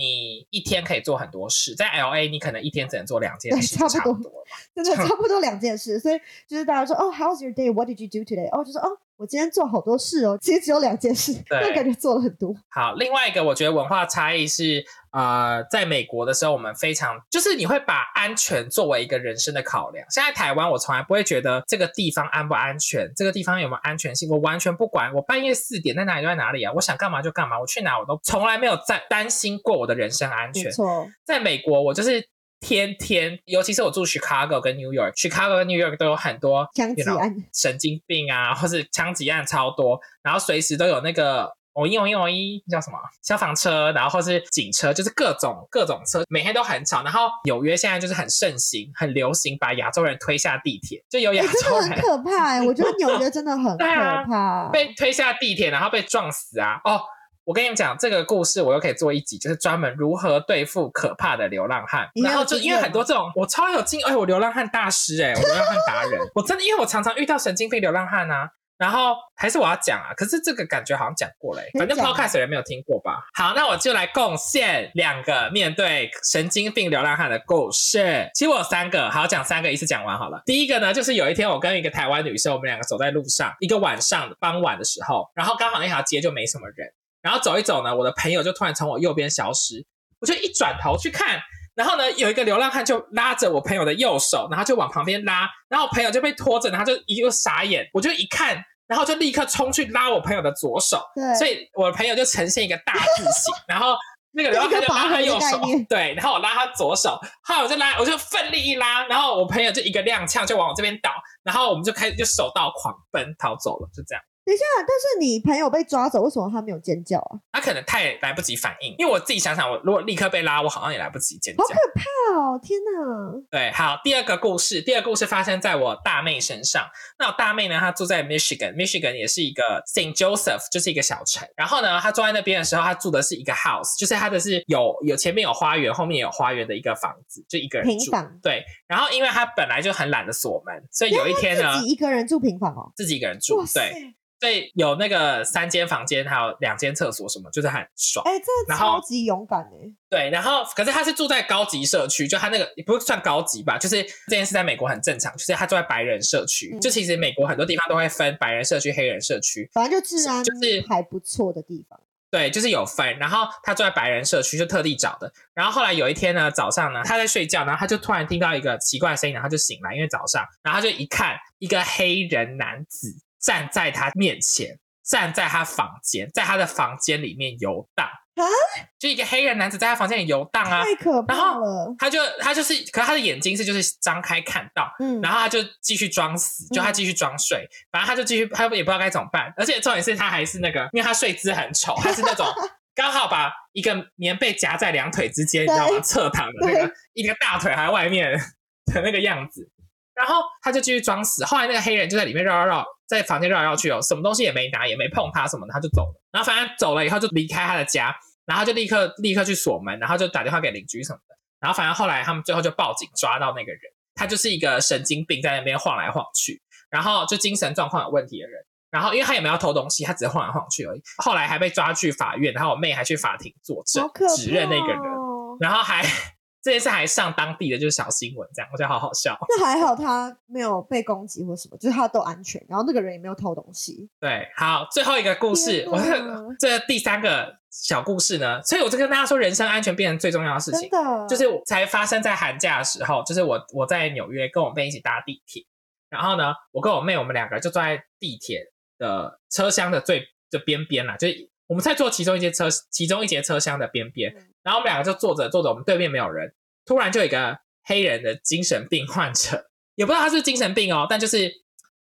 [0.00, 4.32] 你一天可以做很多事，在 L A 你可能一天只能做两件事，差不多差不多。
[4.74, 7.70] 真的差不多两件事，所以就是大家说哦，How's your day?
[7.70, 8.48] What did you do today?
[8.48, 12.54] 哦，就说哦，我今天做好多事哦，其实只有两件事， 但感觉做了很多。
[12.70, 20.06] 好，另外一个我觉得文化差异是，呃，在美国的时候，我们非常就是你会把安全作为一个人生的考量。
[20.08, 25.12] 现在台湾，我从来不会觉得这个地方安不安全，这个地方有没有安全性，我完全不管。
[25.12, 30.64] 我半夜四点在哪里就在哪里啊，我想干嘛就干嘛，我去哪我都从来没有在担心过我的人身安全。
[30.64, 32.26] 没错，在美国，我就是
[32.60, 41.56] 天天，尤其是我住 Chicago 跟 New York，Chicago 跟 New York 都有很多枪击 you know，案神经病啊，或是枪击案超多，然后随时都有那个。
[41.72, 47.04] 哦一哦一哦一叫什么消防车，然后或是警车，就是各种各种车，每天都很吵。
[47.04, 54.68] 然后纽约现在就是很盛行、很流行把亚洲人推下地铁，就有亚洲人的很可怕哎、我觉得纽约真的很 可怕。
[54.70, 56.80] 被推下地铁，然后被撞死啊！
[56.84, 57.00] 哦，
[57.44, 62.08] 我跟你们讲这个故事，我又可以做一集，就是专门如何对付可怕的流浪汉。
[62.22, 68.50] 然后就因为很多这种，我超有经，哎，我流浪汉大师哎、我流浪汉达人， 我真的因为我常常遇到神经病流浪汉啊。
[68.78, 73.18] 然后还是我要讲啊，可是这个感觉好像讲过了欸、反正 podcast 的人没有听过吧？
[73.34, 78.30] 好，那我就来贡献两个面对神经病流浪汉的故事。
[78.34, 80.42] 其实我有三个，好讲三个，一次讲完好了。
[80.46, 86.88] 第一个呢，就是有一天我跟一个台湾女生，我们两个走在路上，一个晚上傍晚的时候，然后刚好那条街就没什么人，
[87.22, 89.84] 然后走一走呢，我的朋友就突然从我右边消失，
[90.20, 91.40] 我就一转头去看。
[91.74, 103.94] 然后呢，有一个流浪汉就拉着我朋友的右手，然后就往旁边拉，然后我朋友就被拖着，然后就一个傻眼，我就一看，然后就立刻冲去拉我朋友的左手，对，所以我的朋友就呈现一个大字形，然后
[104.32, 111.12] 那个流浪汉就拉他右手 对，然后我拉他左手，后来我就拉，我就奋力一拉，然后我朋友就一个踉跄就往我这边倒，
[111.44, 114.22] 然后我们就开始就手到狂奔逃走了，就这样。
[114.50, 117.38] 等一下，但是你朋友被抓走，为什么他没有尖叫啊？
[117.52, 121.74] 他可能太来不及反应，因为我自己想想，我如果立刻被拉，我好像也来不及尖叫好可。
[121.94, 122.60] 怕哦！
[122.60, 126.84] 天哪，对，好，第二个故事，第二个故事发生在我大妹身上。
[127.16, 131.46] 那我大妹呢，她住在 Michigan，Michigan 也是一个 Saint Joseph，就是一个小城。
[131.56, 138.04] 然后呢，她住在那边的时候，她住的是一个 house，就是她的是有有前面有花园，后面有花园的一个房子，就一个人住。
[138.04, 142.90] 平房对，然后因为她本来就很懒得锁门，所以有一天呢自，己一个人住平房哦。
[142.96, 148.24] 自己一个人住对，所以有那个三间房间，还有两间厕所，什么就是很爽。
[148.24, 149.92] 哎、这超级勇敢哎！
[150.08, 156.70] 对，然后可是他是住在高级社区，就他那个也不算高级吧，就是这件事在美国很正常，就是他住在白人社区。
[156.74, 162.00] 嗯就其实美国很多地方都会分白人社区、黑人社区，反正就治安就是还不错的地方。
[162.30, 163.18] 对，就是有分。
[163.18, 165.30] 然后他住在白人社区，就特地找的。
[165.52, 178.44] 然后后来有一天呢，早上呢，他在睡觉，然后他就突然听到一个奇怪的声音，然后他就醒来，因为早上，然后他就一看，一个黑人男子站在他面前，站在他房间，在他的房间里面游荡啊，
[178.98, 181.94] 就一个黑人男子在他房间里游荡啊，太可怕然后了。
[181.98, 189.52] 他就他就是，可是他的眼睛是就是张开看到，嗯，然后他就继续装死，就他继续装睡，反正他就继续，他也不知道该怎么办。
[189.56, 192.46] 而且重点是他还是那个，因为他睡姿很丑，他是那种
[192.94, 196.00] 刚好把一个棉被夹在两腿之间，你知道吗？
[196.00, 198.32] 侧躺的那个，一个大腿还在外面
[198.86, 199.70] 的那个样子。
[200.14, 206.22] 然后他就继续装死，后来那个黑人就在里面绕绕绕，在房间绕来绕去哦，什么东西也没拿，也没碰他什么的，他就走了。
[206.30, 208.14] 然后反正走了以后就离开他的家，
[208.46, 211.36] 然后就立刻立刻去锁门，然后就打电话给邻居什么的。
[211.58, 213.80] 然后反正后来他们最后就报警抓到那个人，
[214.14, 218.64] 他就是一个神经病，在那边晃来晃去，然后就精神状况有问题的人。
[218.90, 221.02] 然后因为他也没有偷东西，他只是晃来晃去而已。
[221.18, 225.02] 后来还被抓去法院，然后我妹还去法庭作证指认那个人，
[225.60, 226.02] 然后还
[226.62, 229.36] 这件事还上当地的就是小新闻，这样我觉得好好笑。
[229.48, 234.08] 那还好他没有被攻击或什么，就是他都安全，然后那个人也没有偷东西。
[234.20, 235.98] 对，好，最后一个故事，我
[236.60, 240.90] 这第三个小故事呢，所以我就跟大家说，人身安全变成最重要的事情真。
[240.90, 245.64] 的，就是才发生在寒假的时候，就是我我在纽约跟我妹一起搭地铁，
[246.10, 248.64] 然后呢，我跟我妹我们两个就坐在地铁
[248.98, 256.52] 的车厢的最的边边啦，就是我们在坐其中一节车其中一节车厢的边边，嗯然后我们两个就坐着坐着，我们对面没有人，
[256.84, 261.48] 突然就有一个黑人的精神病患者， 也不知道他是精神病哦，但就是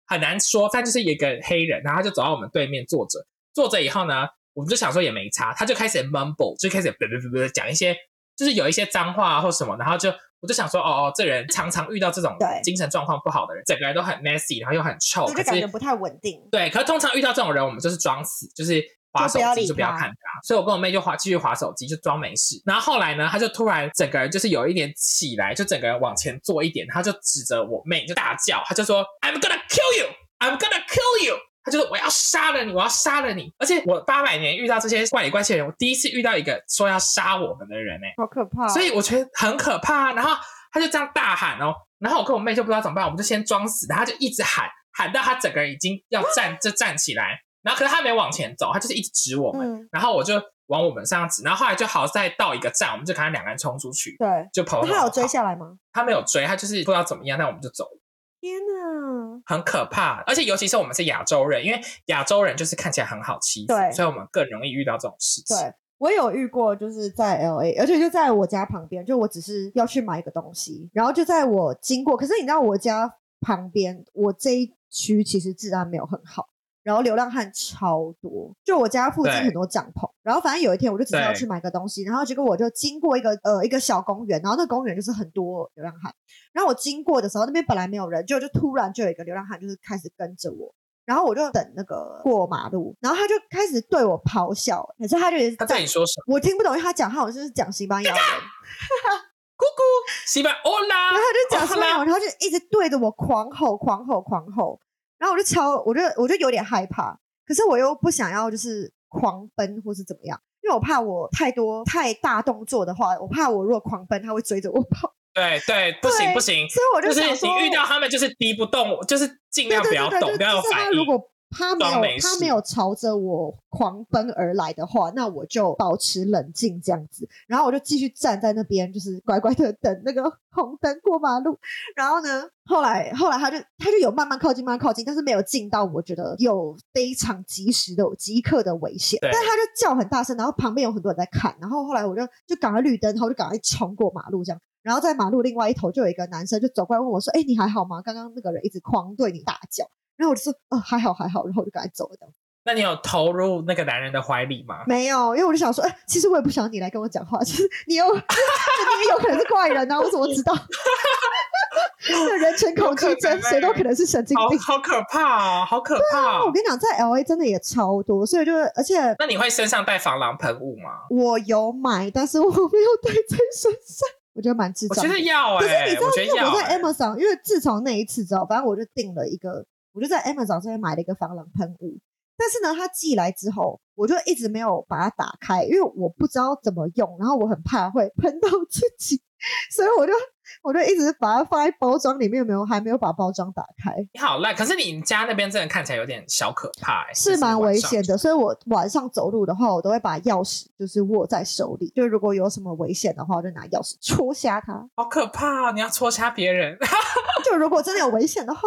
[0.05, 7.95] 很难说，但就是有一个黑人，然后他就走到我们对面坐着，坐着以后呢，我们就想说也没差，他就开始 mumble，就开始啵啵啵啵讲一些，
[8.35, 16.39] 就是有一些脏话啊或什么，然后就我就想说，哦哦，这人常常遇到这种对精神状况不好的人，整个人都很 messy，然后又很臭，就感觉不太稳定。
[16.51, 18.83] 对，可是通常遇到这种人，我们就是装死，就是
[19.19, 20.41] 划手机就不要看他。
[20.43, 22.61] 所以我跟我妹就划继续划手机，就装没事。
[22.65, 30.07] 然后后来呢，他就突然整个人就是有一点起来，就整个人往前坐一点，他就指着我妹就大叫，他就说 I'm gonna kill you,
[30.39, 31.37] I'm gonna kill you。
[31.63, 33.51] 他就说我要杀了你，我要杀了你。
[33.57, 38.69] 而且我八百年遇到这些怪里怪气的人，我第一次遇到一个说要杀我们的人哎、好可怕哦！
[38.69, 40.09] 所以我觉得很可怕。
[40.09, 40.37] 啊然后
[40.71, 50.35] 他就这样大喊哦，然后我跟我妹就不知道怎么办，我们就先装死，然后他就一直喊，喊到他整个人已经要站就站起来，然后可是他没往前走，他就是一直指我们，嗯，然后我就
[50.67, 54.47] 往我们身上指，然后后来就好在到一个站，我们就看他两个人冲出去，对。
[54.53, 55.77] 就跑那他有追下来吗？
[55.91, 57.99] 他没有追，他就是不知道怎么样，那我们就走了。
[58.39, 59.41] 天哪！
[59.47, 65.57] 很可怕，而且尤其是我们是亚洲人，因为亚洲人就是看起来很好欺负，对所以我们更容易遇到这种事情。
[65.57, 76.47] 对我有遇过，就是在 L A，而且就在我家旁边，就我只是要去买一个东西，然后就在我经过，可是你知道我家旁边，我这一区其实治安没有很好。
[76.85, 80.07] 然后流浪汉超多，就我家附近很多帐篷。
[80.21, 86.13] 然后反正有一天，我就只是要去买个东西，然后结果我就经过一个呃一个小公园，然后那公园就是很多流浪汉。
[86.53, 90.71] 然后我经过的时候，那边本来没有人，就就突然就有一个流浪汉就是开始跟着我，
[91.05, 96.35] 然后我就等那个过马路，然后他就开始对我咆哮，可是他就也是他对你说什么？
[96.35, 98.21] 我听不懂，因为他讲他好像是讲西班牙文，
[100.27, 104.79] 西班欧拉，然后他就讲西班牙哦文，然后就一直对着我狂吼、狂吼、狂吼，
[105.17, 120.97] 然后我就超，我就我就有点害怕，可是我又不想要就是狂奔或是怎么样，因为我怕我太多太大动作的话，我怕我如果狂奔，他会追着我跑，对对，不行不行，所以我就想说，是你遇到他们就是敌不动，就是尽量不要动，不要反应。
[120.97, 131.57] 如果他没有他没有朝着我狂奔而来的话，那我就保持冷静这样子，然后我就继续站在那边，就是乖乖的等那个红灯过马路。
[131.95, 139.19] 然后呢，后来后来他就他就有慢慢靠近，慢慢靠近，但是没有近到我觉得有非常及时的即刻的危险。
[139.19, 144.59] 对但是他就叫很大声，然后旁边有很多人在看，然后后来我就就赶快绿灯，然后就赶快冲过马路这样。
[144.81, 148.01] 然后在马路另外一头就有一个男生就走过来问我说：“哎、你还好吗？
[148.03, 149.83] 刚刚那个人一直狂对你大叫。”
[150.15, 152.31] 然后我就说：“哦，还好还好。”然后我就赶快走了。
[152.65, 154.83] 那你有投入那个男人的怀里吗？
[154.87, 158.19] 没有，因为我就想说，哎、其实我也不想你来跟我讲话，其实你有， 你
[159.05, 160.53] 也有可能是怪人啊，我怎么知道？
[162.07, 164.57] 这人群恐惧症，谁都可能是神经病。
[164.59, 166.45] 好好可怕哦，好可怕哦！
[166.45, 171.01] 我跟你讲，在 L A 真的也超多，所以就是，而且那你会身上带防狼喷雾吗？
[171.09, 175.09] 我有买，但是我没有带在身上，我觉得蛮智我障的。
[175.09, 176.07] 觉得要可是哎、你知道，
[176.49, 176.79] 我我在欸。
[176.79, 181.97] Amazon，因为自从那一次之后，反正我就订了一个，我就在 Amazon 上面买了一个防狼喷雾。
[182.37, 189.21] 但是呢，它寄来之后，我就一直没有把它打开，因为我不知道怎么用，然后我很怕会喷到自己，
[189.71, 190.13] 所以我就
[190.63, 198.17] 我就一直把它放在包装里面，没有还没有把包装打开，你好烂，可是你家那边真的看起来有点小可怕、欸，是蛮危险的。
[198.17, 204.73] 所以我晚上走路的话，我都会把钥匙就是握在手里，就如果有什么危险的话，我就拿钥匙戳瞎它。
[204.95, 205.71] 好可怕、哦！
[205.73, 206.77] 你要戳瞎别人。
[207.45, 208.61] 就如果真的有危险的话，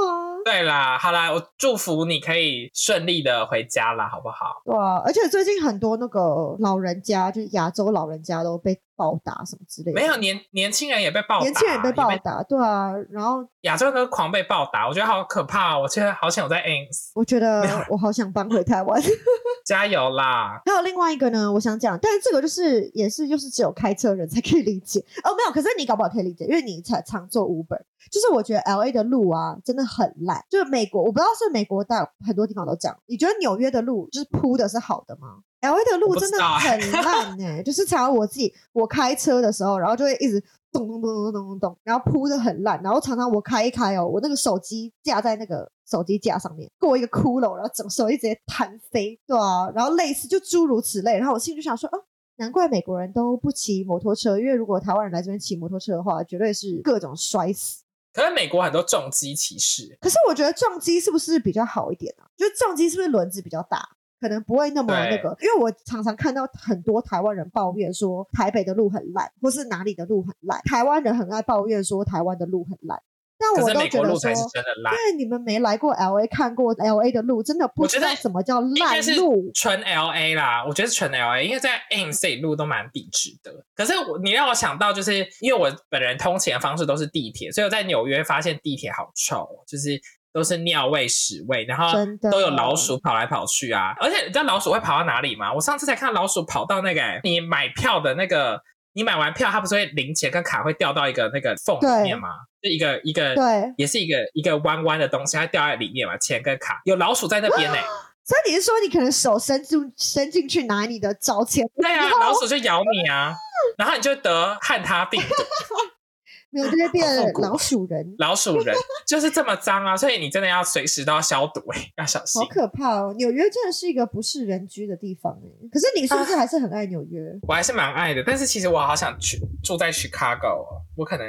[0.44, 4.62] 对啦，好啦，我祝福你可以顺利的回家啦，好不好？
[4.64, 10.00] 对啊，而且最近很多那个老人家，就是亚洲老人家都被暴打什么之类的。
[10.00, 12.92] 没有年年轻人也被暴打，年轻人也被暴打，对啊。
[13.10, 15.82] 然后亚洲哥狂被暴打，我觉得好可怕、哦。
[15.82, 19.00] 我觉得好想我在 AIMS，我觉得我好想搬回台湾。
[19.64, 20.60] 加油啦！
[20.64, 27.78] 还有另外一个呢，我想讲，但是这个就是也是就是只有开车人才可以理解哦，没有，可是你搞不好可以理解，因为你才常坐 Uber。
[28.10, 32.98] 就是我觉得 L A 的路啊真的很烂，就是美国，我不知道是美国大很多地方都这样。
[33.04, 52.04] 你觉得纽约的路就是铺的是好的吗？L A 的路真的很 烂呢、就是常常我自己我开车的时候，然后就会一直咚咚咚咚咚咚咚，然后铺的很烂，然后常常我开一开哦，我那个手机架在那个手机架上面过一个窟窿，然后整个手机直接弹飞，对啊，然后类似就诸如此类，然后我心里就想说，哦、
[52.36, 57.82] 难怪美国人都不骑摩托车，因为如果台湾人来这边骑摩托车的话，绝对是各种摔死。
[58.12, 62.26] 可是美国很多撞机骑士，可是我觉得撞机是不是比较好一点啊？
[62.36, 63.88] 就是重机是不是轮子比较大，
[64.20, 65.36] 可能不会那么那个？
[65.40, 70.60] 因为我常常看到很多台湾人抱怨说台北的路很烂，或是哪里的路很烂。
[70.64, 73.00] 台湾人很爱抱怨说台湾的路很烂。
[73.40, 79.48] 但我都觉得说，因为你们没来过 L A 看过 L A 的路，真的不知道什么叫烂路。
[79.54, 83.64] 纯 L A 啦，我觉得是纯 L A，因为在 M C 路都蛮笔直的。
[83.76, 89.90] 可是我你让我想到，就是因为我本人通勤的方式都是地铁，所以我在纽约发现地铁好臭，就是
[90.38, 91.92] 都是尿味、屎味，然后
[92.30, 93.94] 都有老鼠跑来跑去啊。
[94.00, 95.52] 而且你知道老鼠会跑到哪里吗？
[95.52, 98.60] 我上次才看到老鼠跑到那个你买票的那个。
[98.94, 102.30] 你买完票，它不是会零钱跟卡会掉到一个那个缝里面吗？
[102.60, 106.16] 就一个一个，对，也是一个一个弯弯的东西，它掉在里面嘛。
[106.18, 107.76] 钱跟卡有老鼠在那边呢，
[108.26, 111.64] 所以你是说你可能手伸进伸进去拿你的找钱？
[111.80, 113.32] 对啊，老鼠就咬你啊，
[113.76, 115.22] 然后你就得汉他病。
[116.50, 117.06] 没有，就会变
[117.40, 118.14] 老鼠人。
[118.18, 118.74] 老鼠人
[119.06, 122.40] 就是这么脏啊，所以你真的要随时都要消毒哎，要小心。
[122.40, 123.14] 好可怕哦！
[123.18, 125.68] 纽约真的是一个不是人居的地方哎。
[125.70, 127.20] 可是你是不是还是很爱纽约？
[127.46, 130.82] 我还是蛮爱的，但是其实我好想去住在 Chicago 哦。
[130.96, 131.26] 我可能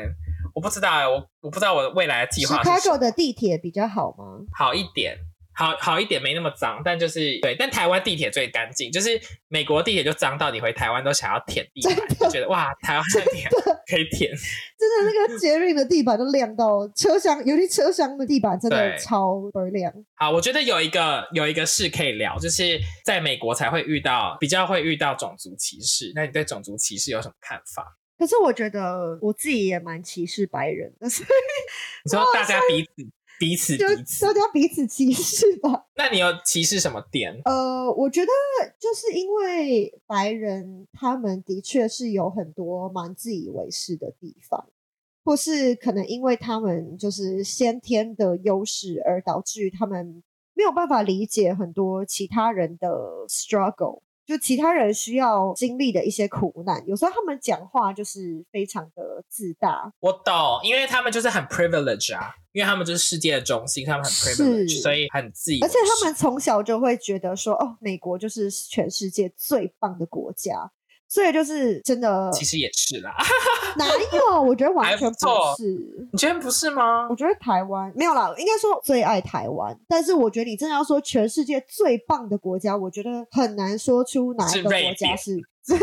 [0.55, 2.63] 我不知道哎，我我不知道我的未来的计划。
[2.63, 4.45] Chicago 的地铁比较好吗？
[4.57, 5.17] 好一点。
[5.59, 13.49] 好好一点，没那么脏，但就是对，但台湾地铁最干净，就是美国地铁就脏到你回台湾都想要舔地板，就觉得哇，台湾地铁
[13.85, 14.31] 可以舔，
[14.77, 19.93] 真的那个捷运的地板都亮到车厢，尤其车厢的地板真的超倍亮。
[20.15, 27.97] 好，我觉得有一个有一个事可以聊，就是在美国才会遇到比较会遇到种族歧视，那你对种族歧视有什么看法？
[28.17, 31.29] 可是我觉得我自己也蛮歧视白人的，所以
[32.05, 33.09] 你说大家彼此。
[33.39, 35.85] 彼此彼此，大家彼此歧视吧。
[35.95, 37.39] 那你有歧视什么点？
[37.45, 38.31] 呃，我觉得
[38.79, 44.69] 就是因为白人他们的确是有很多蛮自以为是的地方，
[45.23, 50.21] 或是可能因为他们就是先天的优势，而导致于他们
[50.53, 52.87] 没有办法理解很多其他人的
[53.29, 54.01] struggle。
[54.29, 59.91] 就其他人需要经历的一些苦难，有时候他们讲话就是非常的自大。
[59.99, 65.65] 我懂，因为他们就是很 privilege 啊，因为他们就是世界的中心，他们很 privilege，所以很自由。
[65.65, 70.71] 而且他们从小就会觉得说，哦，美国就是全世界最棒的国家。
[71.09, 73.11] 所以就是真的，其实也是啦。
[73.77, 74.41] 哪有？
[74.41, 75.17] 我觉得 完全不
[75.57, 76.07] 是。
[76.11, 77.07] 你觉得不是吗？
[77.09, 79.75] 我觉得台湾没有啦，应该说最爱台湾。
[79.87, 85.39] 但是我觉得你真的要说全世界最棒的国家，我觉得很难说出哪一个国家是。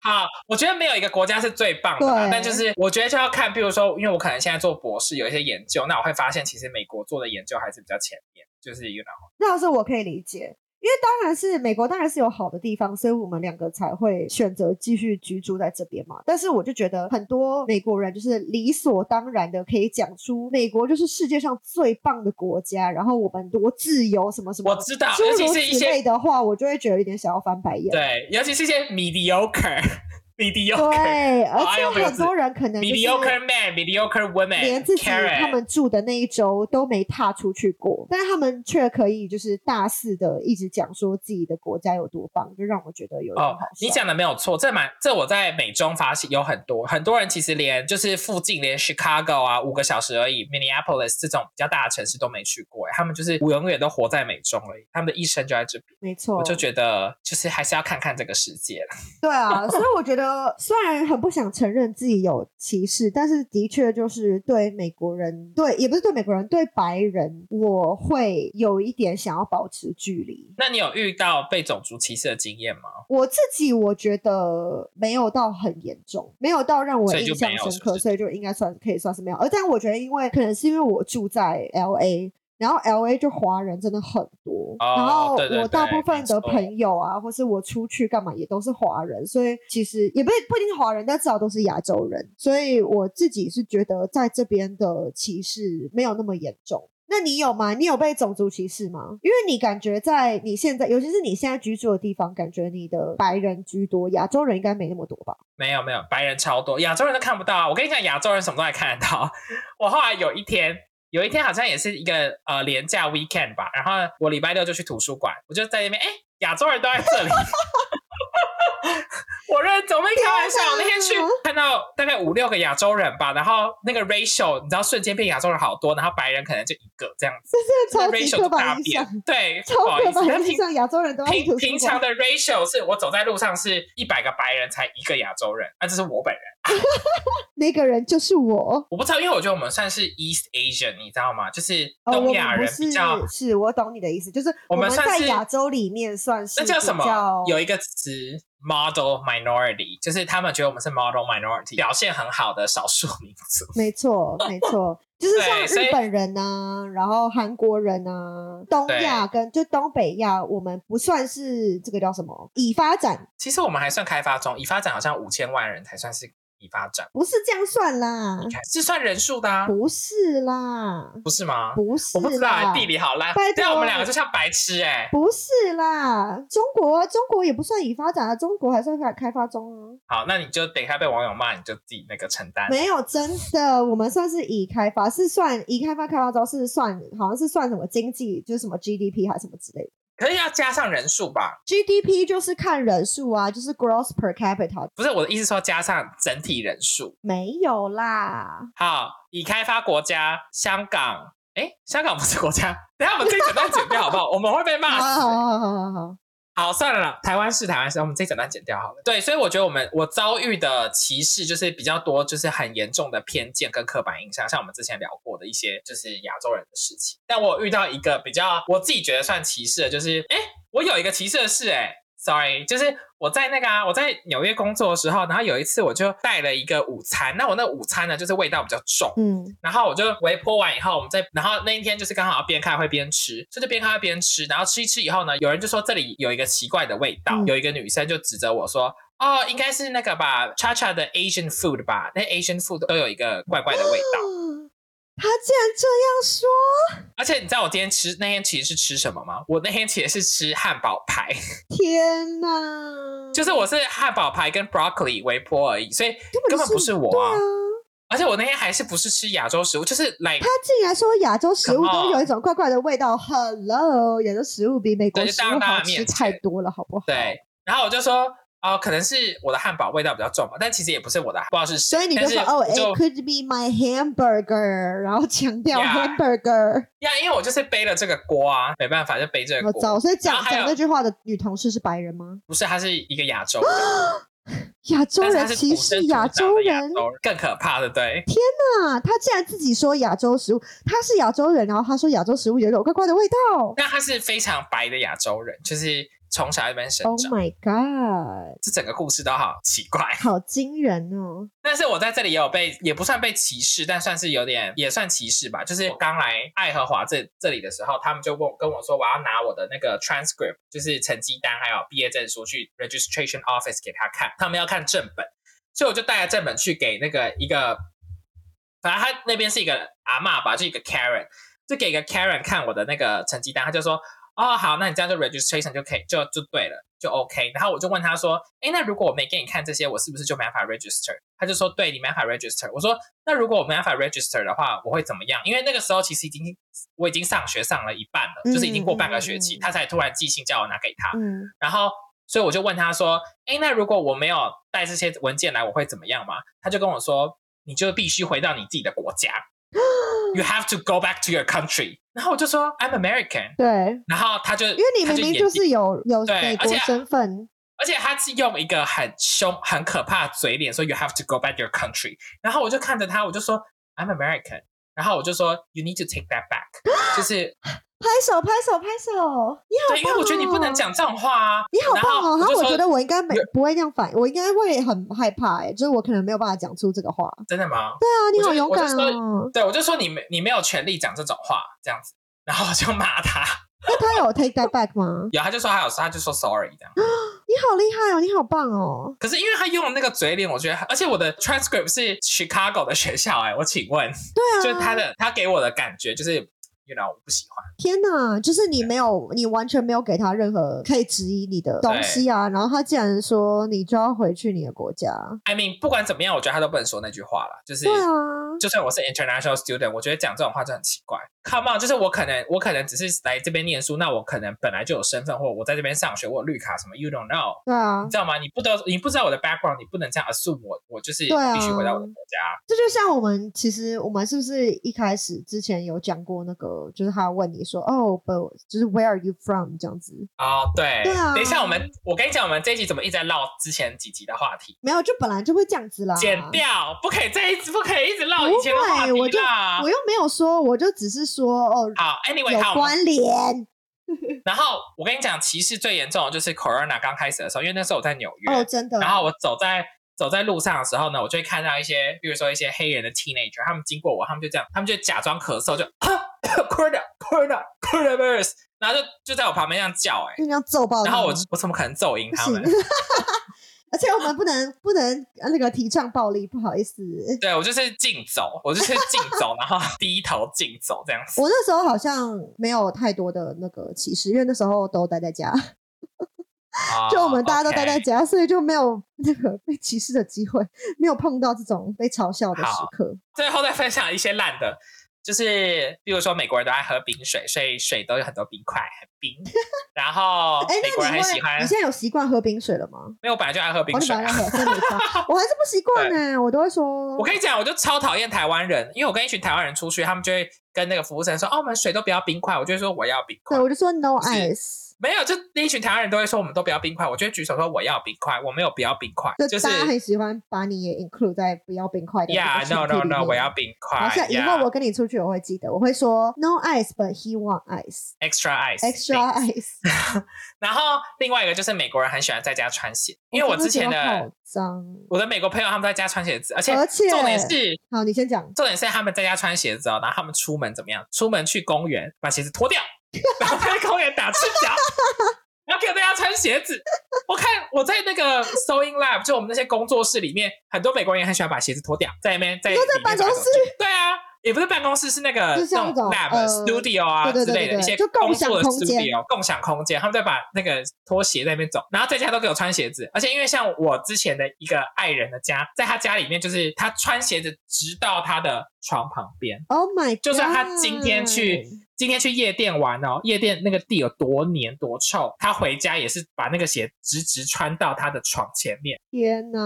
[0.00, 9.04] 好，我觉得没有一个国家是最棒的，但就是我觉得就要看，比如说，因为我可能现在做博士，有一些研究，那我会发现其实美国做的研究还是比较前面，就是一个。
[9.38, 10.56] 那要是我可以理解。
[10.80, 16.22] 因为当然是美国，当然是有好的地方，所以我们两个才会选择继续居住在这边嘛。
[16.24, 27.90] 但是我就觉得很多美国人就是理所当然的可以讲出美国就是世界上最棒的国家，然后我们多自由什么什么，我知道，尤其是一些的话，我就会觉得有点想要翻白眼。
[27.90, 29.82] 对，尤其是一些 mediocre。
[30.38, 43.58] 对，而且很多人可能 mediocre man, mediocre woman，连自己他们住的那一周都没踏出去过，但是他们却可以就是大肆的一直讲说自己的国家有多棒，就让我觉得有点好。
[43.80, 55.88] 你讲的没有错，这蛮这我在美中发现有很多很多人其实连就是附近连 Chicago 啊五个小时而已，Minneapolis 这种比较大的城市都没去过，他们就是永远都活在美中而已，他们的一生就在这边。
[55.98, 58.96] 没错，我就觉得就是还是要看看这个世界了。
[59.20, 60.27] 对啊，所以我觉得。
[60.28, 70.52] 呃，虽然很不想承认自己有歧视，但是的确就是对美国人，对也不是对美国人，对白人，我会有一点想要保持距离。
[70.58, 72.82] 那你有遇到被种族歧视的经验吗？
[73.08, 79.36] 我自己我觉得没有到很严重，没有到让我印象深刻，所以就应该算可以算是没有。
[79.38, 82.30] 而但我觉得，因为可能是因为我住在 L A。
[82.58, 96.90] 然后 L A 就华人真的很多，然后我大部分的朋友啊，或是我出去干嘛也都是华人，所以其实也不不一定是华人，但至少都是亚洲人，所以我自己是觉得在这边的歧视没有那么严重。
[97.10, 97.72] 那你有吗？
[97.72, 99.18] 你有被种族歧视吗？
[99.22, 105.34] 因为你感觉在你现在，尤其是你现在居住的地方，感觉你的白人居多，亚洲人应该没那么多吧？
[105.56, 107.68] 没有没有，白人超多，亚洲人都看不到。
[107.70, 109.30] 我跟你讲，亚洲人什么都还看得到。
[109.78, 110.76] 我后来有一天。
[111.10, 116.06] 有一天好像也是一个呃廉价 weekend 吧，然后我礼拜六就去图书馆，我就在那边，哎，
[116.38, 117.28] 亚洲人都在这里，
[119.48, 120.58] 我我认真，我没开玩笑。
[120.72, 127.56] 我那天去看到大概五六个亚洲人吧，然后那个 ratio 你知道瞬间变亚洲人好多，然后白人可能就一个这样子，
[127.90, 129.06] 这那是超级刻板印象，。
[129.26, 131.56] 对， 超不好意思，刻板但平印象，亚洲人都平。
[131.56, 136.42] 平常的 ratio 是我走在路上是一百个白人才一个亚洲人，啊，这是我本人。
[137.54, 138.86] 那个人就是我。
[138.90, 141.50] 我不知道，因为我觉得我们算是 East Asian，你知道吗？
[141.50, 147.04] 就是东亚人比较，是我懂你的意思，就是我们算是在亚洲里面算是那叫什么？
[147.48, 148.10] 有一个词
[148.60, 153.64] model minority，就是他们觉得我们是 model minority，表现很好的少数民族。
[153.76, 166.26] 没错，没错，就是像日本人啊，然后韩国人啊，东亚跟就东北亚，我们不算是这个叫什么已发展，其实我们还算开发中，已发展好像五千万人才算是
[166.58, 168.38] 已发展，不是这样算啦，
[168.70, 171.74] 是算人数的、啊，不是啦，不是吗？
[171.74, 173.34] 不是我不知道、地理好烂。
[173.34, 179.94] 拜对啊，我们两个就像白痴哎、不是啦，中国中国也不算已发展啊，中国还算开开发中啊。
[180.06, 182.68] 好，那你就等一下被网友骂，你就自己那个承担。
[182.70, 189.90] 没有，真的，我们算是已开发，是算已开发开发中是算，好像是算什么经济，就是什么 GDP 还是什么之类的。
[190.18, 197.16] 可是要加上人数吧？GDP 就是看人数啊，就是 gross per capita，不是我的意思，说加上整体人数。
[197.20, 198.58] 没有啦。
[198.74, 204.28] 好，已开发国家香港，哎，香港不是国家，等下我们这一整段剪掉好不好？
[204.30, 205.20] 我们会被骂死。
[205.20, 206.16] 好好好好好
[206.58, 209.00] 好，算了啦，台湾是台湾是，我们这一整段剪掉好了。
[209.04, 217.20] 对，所以我觉得我们我遭遇的歧视就是比较多，就是很严重的偏见跟刻板印象，像我们之前聊过的一些就是亚洲人的事情。
[217.28, 220.36] 但我遇到一个比较我自己觉得算歧视的，就是哎，
[220.72, 238.94] 我有一个歧视的事，哎，sorry，就是我在那个啊，我在纽约工作的时候，然后有一次我就带了一个午餐，那我那午餐呢，就是味道比较重，嗯，然后我就微波完以后，我们再，然后那一天就是刚好要边开会边吃，所以就边开会边吃，然后吃一吃以后呢，有人就说这里有一个奇怪的味道，嗯有一个女生就指着我说。
[239.18, 244.20] 哦，应该是那个吧，Cha Cha 的 Asian food 吧，那 Asian food 都有一个怪怪的味道。
[245.20, 246.48] 他竟然这样说，
[247.16, 249.42] 而且你知道我今天吃那天其实是吃什么吗？
[249.48, 251.34] 我那天其实是吃汉堡排，
[251.68, 252.48] 天哪！
[253.34, 256.12] 就是我是汉堡排跟 broccoli 微波而已，所以
[256.48, 257.30] 根本不是我啊。
[257.30, 257.40] 对啊，
[258.10, 263.16] 而且我那天还是不是吃亚洲食物，就是来他竟然说亚洲食物都有一种怪怪的味道。
[263.18, 267.04] Hello，亚洲食物比美国食物好吃太多了，好不好？
[267.08, 268.26] 对，然后我就说，
[268.60, 271.96] 哦，可能是我的汉堡味道比较重吧，但其实也不是我的，不知道是谁。
[271.98, 280.00] 所以你就是说哦我就，it could be my hamburger，然后强调 hamburger，呀，因为我就是背了这个锅啊，没办法就背这个锅。
[280.00, 282.40] 所以讲讲这句话的女同事是白人吗？
[282.46, 284.58] 不是，她是一个亚洲人，
[284.90, 286.90] 亚洲人歧视亚洲人
[287.22, 288.24] 更可怕，对不对？
[288.82, 288.98] 啊！
[289.00, 293.74] 他竟然自己说亚洲食物，他是亚洲人，然后他说亚洲食物有一种怪怪的味道。
[293.76, 297.18] 那他是非常白的亚洲人，就是从小在那边生 Oh。
[297.28, 300.02] my god，这整个故事都好奇怪。
[300.20, 301.48] 好惊人哦！
[301.62, 305.64] 但是我在这里也有被，也不算被歧视，但算是有点也算歧视吧。
[305.64, 315.26] 就是刚来爱荷华这这里的时候，他们就问跟我说，我要拿我的那个 transcript，就是成绩单还有毕业证书去 registration office 给他看，他们要看正本，
[315.74, 317.76] 所以我就带着正本去给那个一个，
[318.80, 321.26] 反正他那边是一个阿嬷吧，就一个 Karen，
[321.66, 324.00] 就给一个 Karen 看我的那个成绩单，他就说。
[324.38, 327.50] 哦，好，那你这样就 registration 就可以，就就对了，就 OK。
[327.52, 331.18] 然后我就问他说，哎，那如果我没给你看这些，我是不是就没办法 register？
[331.36, 332.70] 他就说，对你没办法 register。
[332.72, 335.40] 我说，那如果我没办法 register 的话，我会怎么样？
[335.44, 336.56] 因为那个时候其实已经
[336.94, 341.18] 我已经上学上了一半了，就是已经过半个学期，他才突然寄信叫我拿给他。
[341.18, 341.90] 嗯，然后，
[342.28, 346.34] 所以我就问他说，哎，那如果我没有带这些文件来，我会怎么样嘛？
[346.62, 349.32] 他就跟我说，你就必须回到你自己的国家，
[350.36, 351.98] You have to go back to your country。
[352.18, 353.54] 然后我就说，I'm American。
[353.56, 363.62] 对，然后他就因为你明明就是有有对美国身份，而且他是用一个很凶、很可怕的嘴脸说 “You have to go back to your country”，然后我就看着他，我就说
[363.94, 364.62] “I'm American”，
[364.98, 366.66] 然后我就说 “You need to take that back”，
[367.16, 367.56] 就是
[368.00, 371.64] 拍手拍手拍手，你好对，因为我觉得你不能讲这种话啊。
[371.70, 372.36] 你好棒哦！
[372.36, 377.30] 然后我觉得我应该没不会那样反，我应该会很害怕哎，就是我可能没有办法讲出这个话。
[377.46, 377.92] 真的吗？
[378.00, 379.48] 对啊，你好勇敢哦！
[379.54, 383.44] 对，我就说你没你没有权利讲这种话，这样子，然后我就骂他，
[383.86, 385.28] 那他有 take that back 吗？
[385.32, 386.92] 有他就说他有他就说 sorry 这样。
[387.48, 388.20] 你好厉害哦！
[388.20, 389.16] 你好棒哦！
[389.18, 397.64] 可是因为他用的那个嘴脸，我觉得，而且我的 transcript 是 Chicago 的学校、哎，我请问，对啊，就是他的他给我的感觉就是，you know，我不喜欢。
[397.78, 405.10] 天哪，就是你没有，你完全没有给他任何可以质疑你的东西啊，然后他竟然说你就要回去你的国家。
[405.44, 407.62] I mean，不管怎么样，我觉得他都不能说那句话了。
[407.64, 408.06] 就是，对啊，
[408.60, 411.18] 就算我是 international student，我觉得讲这种话就很奇怪。
[411.48, 418.38] Come on，就是我可能我可能只是来这边念书，那我可能本来就有身份，或我在这边上学，我有绿卡什么，you don't know，对啊你，知道吗？
[418.38, 422.36] 你不得你不知道我的 background，你不能这样 assume 我我就是必须回到我的国家。
[422.66, 434.76] 这就像我们其实我们是不是一开始之前有讲过那个，就是他问你说哦，but 就是 Where are you from 这样子，哦，对，对啊等一下，我们我跟你讲，我们这一集怎么一直在唠之前几集的话题？
[434.82, 436.14] 没有，就本来就会这样子啦。
[436.16, 439.38] 剪掉，不可以再一直不可以一直唠不以前的话会我就
[439.82, 439.88] 我。
[439.88, 443.66] 又没有说，我就只是说哦，好，anyway，有好，关联
[444.44, 448.98] 然后我跟你讲，歧视最严重的就是 Corona 刚开始的时候，因为那时候我在纽约，哦，真的。
[448.98, 449.84] 然后我走在
[450.16, 455.84] 走在路上的时候呢，我就会看到一些，比如说一些黑人的 teenager，他们经过我，他们就这样，他们就假装咳嗽，就
[456.70, 461.04] Corona Corona Coronavirus，然后就就在我旁边这样叫、哎，就那样揍爆。
[461.04, 462.62] 然后我我怎么可能揍赢他们？，
[463.90, 467.02] 而且我们不能不能呃那个提倡暴力，不好意思。
[467.40, 471.40] 对我就是竞走，我就是竞走，然后低头竞走这样子。
[471.40, 475.52] 我那时候好像没有太多的那个歧视，因为那时候都待在家，
[477.10, 480.62] 就我们大家都待在家，所以就没有那个 被歧视的机会，
[480.98, 483.16] 没有碰到这种被嘲笑的时刻。
[483.34, 484.78] 最后再分享一些烂的，
[485.22, 489.32] 就是比如说美国人都爱喝冰水，所以水都有很多冰块，很冰。
[489.94, 492.98] 然后哎，美国人很喜欢你，现在有习惯喝冰水了吗？
[493.20, 496.40] 没有我本来就爱喝冰水 我还是不习惯呢。
[496.40, 503.56] 我都会说，我跟你讲，我就超讨厌台湾人，因为我跟一群台湾人出去，他们就会跟那个服务生说：“哦，我们水都不要冰块。”我就会说：“我要冰块。
[503.56, 504.87] 对，我就说 no ice。
[505.00, 513.98] 没有，就那一群台湾人都会说：“我们都不要冰块。”我就会举手说：“我要冰块。”我没有不要冰块，就是大家很喜欢把你也 include 在不要冰块的这个 Yeah 群 no 体 no 里 no，面我要冰块。
[514.00, 519.78] 好像以后我跟你出去，我会记得，我会说 no ice but he want ice extra ice extra ice。
[520.58, 520.80] 然后
[521.20, 527.46] 另外一个就是美国人很喜欢在家穿鞋，因为我之前的脏，我的美国朋友他们在家穿鞋子，而且而且重点是
[527.90, 528.42] 好，你先讲。
[528.54, 531.06] 重点是他们在家穿鞋子哦，然后他们出门怎么样？
[531.12, 532.80] 出门去公园把鞋子脱掉，
[533.40, 534.74] 然后在公园打赤脚，
[535.66, 536.80] 然后给大家穿鞋子。
[537.26, 543.44] 我看我在那个 sewing lab，就我们那些工作室里面，很多美国人也很喜欢把鞋子脱掉，在那边在都在办公室。
[543.78, 560.22] 对啊，也不是办公室，是那个那种 lab、呃 studio 啊之类的一些工作的空间 studio 共享空间，他们在把那个拖鞋在那边走，然后在家都给我穿鞋子，而且因为像我之前的一个爱人的家，在他家里面就是他穿鞋子直到他的床旁边，Oh my god！
[560.22, 561.66] 就算他今天去
[561.96, 569.58] 今天去夜店玩哦，夜店那个地有多黏多臭，他回家也是把那个鞋直直穿到他的床前面天哪！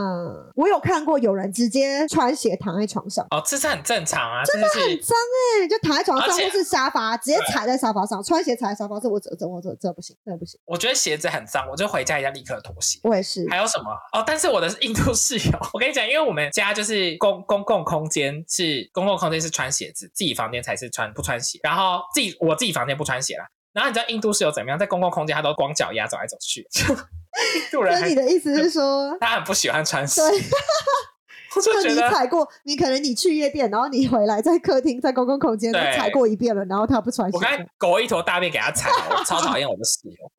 [0.56, 5.16] 我有看过有人直接穿鞋躺在床上，哦，这是很正常啊，真的是很脏
[5.62, 10.58] 哎、就躺在床上或是沙发，直接踩在沙发上，穿鞋踩在沙发，这我这这我这这不行，这不行。
[10.64, 12.98] 我觉得鞋子很脏，我就回家一定要立刻脱鞋。
[13.02, 14.24] 我也是，还有什么哦？
[14.26, 23.46] 但是我的是印度室友， 我跟你讲，因为我们家就是公公共空间是公共空间是穿鞋子，自己房间才是穿不穿鞋，然后自己我自己房间不穿鞋啦。
[23.72, 24.78] 然后你知道印度室友怎么样？
[24.78, 30.20] 在公共空间他都光脚丫走来走去，就印度人所以你的意思是说，他很不喜欢穿鞋，
[31.54, 37.34] 就就你觉得踩过，你可能你去夜店，然后你回来在客厅，在公共空间踩过一遍了，然后他不穿鞋。
[37.34, 40.32] 我刚才狗一坨大便给他踩了，我超讨厌我的室友。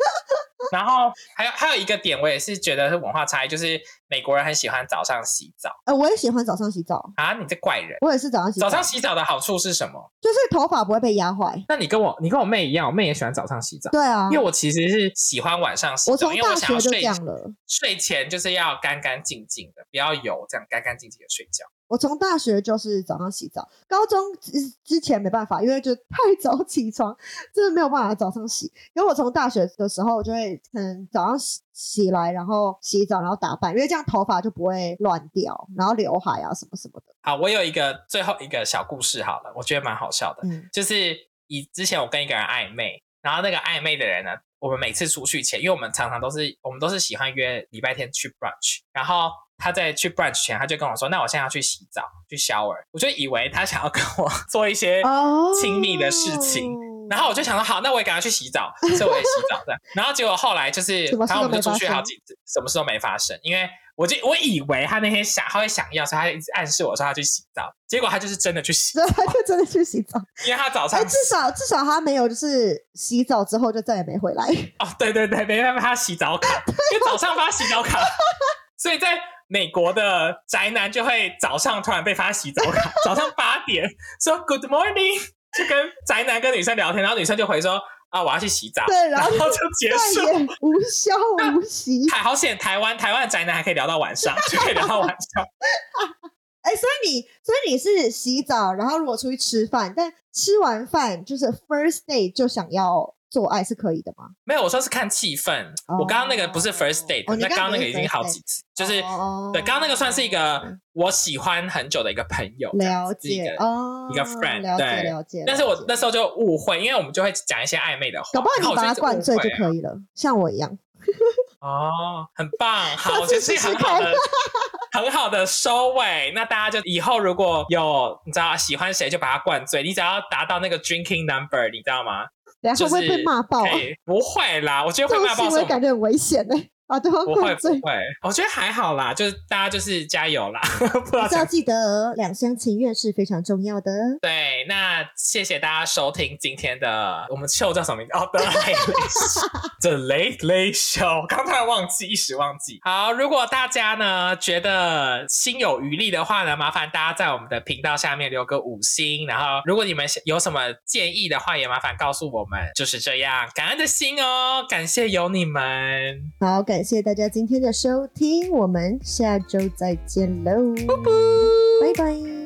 [0.72, 7.34] 然后还有还有一个点，我也是觉得是文化差异，就是美国人很喜欢早上洗澡呃，我也喜欢早上洗澡，啊！
[7.34, 10.12] 你这怪人，我也是早上洗澡，早上洗澡的好处是什么？
[10.22, 11.62] 就是头发不会被压坏。
[11.68, 17.52] 那你跟我你跟我妹一样，我妹也喜欢早上洗澡，对啊，因为我其实是喜欢晚上洗澡，我从因为我大学就这想要睡样了。
[17.68, 21.66] 睡前就是要干干净净的，不要油，这样干干净净的睡觉。
[21.88, 24.52] 我从大学就是早上洗澡，高中之
[24.84, 26.02] 之前没办法，因为就太
[26.42, 27.16] 早起床，
[27.54, 28.72] 真的没有办法早上洗。
[28.94, 37.14] 因为我从大学的时候，我就会可能早上洗起来，然后洗澡，然后打扮，因为这样头发就不会乱掉，然后刘海啊什么什么的。
[37.22, 41.16] 好，我有一个最后一个小故事，好了，我觉得蛮好笑的，嗯，就是
[41.48, 56.72] 以之前我跟一个人暧昧，然后那个暧昧的人呢，我们每次出去前，因为我们常常都是我们都是喜欢约礼拜天去 brunch，然后他在去 brunch 前，他就跟我说，那我现在要去洗澡，去 shower，我就以为他想要跟我 做一些哦，亲密的事情。
[57.10, 59.80] 然后我就想说，好，那我也赶快去洗澡，所以我也洗澡这样。
[59.94, 70.20] 然后结果后来就是，然后我们就出去好几次，什么事都没发生，因为我就我以为他那天想他会想要，所以他一直暗示我说他去洗澡，结果他就是真的去洗澡，他就真的去洗澡。
[70.46, 74.46] 因为他早哎、上至少至少他没有就是洗澡之后就再也没回来。
[74.80, 78.00] 哦，对对对，没办法，他洗澡卡， 因为早上发洗澡卡，
[78.78, 79.20] 所以在
[79.54, 83.88] 美国的宅男就会早上突然被发洗澡卡， 早上八点
[84.20, 85.22] 说 Good morning。
[85.56, 87.80] 就跟宅男跟女生聊天，然后女生就回说
[88.10, 90.26] 啊我要去洗澡，对，然后就结束。
[90.62, 91.14] 无消
[91.56, 92.10] 无息。
[92.10, 95.46] 还好险，台湾台湾的宅男还可以聊到晚上， 就可以聊到晚上。
[96.64, 104.26] 哎，所以你，所以你是洗澡，然后如果出去吃饭，但吃完饭就是 first day 就想要做爱是可以的吗？
[104.44, 105.66] 没有，我说是看气氛。
[106.00, 110.62] 我刚刚那个不是 first date，、那刚刚那个已经好几次，就是、哦对，刚刚那个算是一个
[110.94, 115.44] 我喜欢很久的一个朋友，了解哦，一个 friend，了解对了解。
[115.48, 120.78] 但是我那时候就误会，因为我们就会讲一些暧昧的话，搞不好你把他灌醉就可以了，像我一样。
[121.60, 124.14] 哦，很棒， 好，下次我觉得是很好的、
[124.94, 126.32] 很好的收尾。
[126.36, 132.28] 那大家就以后如果有你知道喜欢谁，就把他灌醉，你只要达到那个 drinking number，你知道吗？
[132.76, 133.70] 就是等下会不会被骂爆啊？
[134.06, 136.56] 不会啦，我觉得会骂爆我为感觉很危险呢。
[136.88, 140.62] 把对方不会 不会，我觉得还好啦，就是大家就是加油啦，
[141.10, 143.92] 不知道记得两厢情愿是非常重要的。
[144.22, 148.18] 对，那谢谢大家收听今天的我们秀叫什么名字？
[148.18, 149.50] 哦，The Late Late Show
[149.82, 152.80] The Late Late Show，刚突然忘记，一时忘记。
[152.84, 162.60] 好，如果大家呢觉得心有余力的话呢，麻烦大家在我们的频道下面留个五星，然后如果你们有什么建议的话，也麻烦告诉我们。
[162.76, 166.20] 就是这样，感恩的心哦，感谢有你们。
[166.40, 170.74] 好，感谢大家今天的收听，我们下周再见喽，
[171.80, 172.43] 拜拜。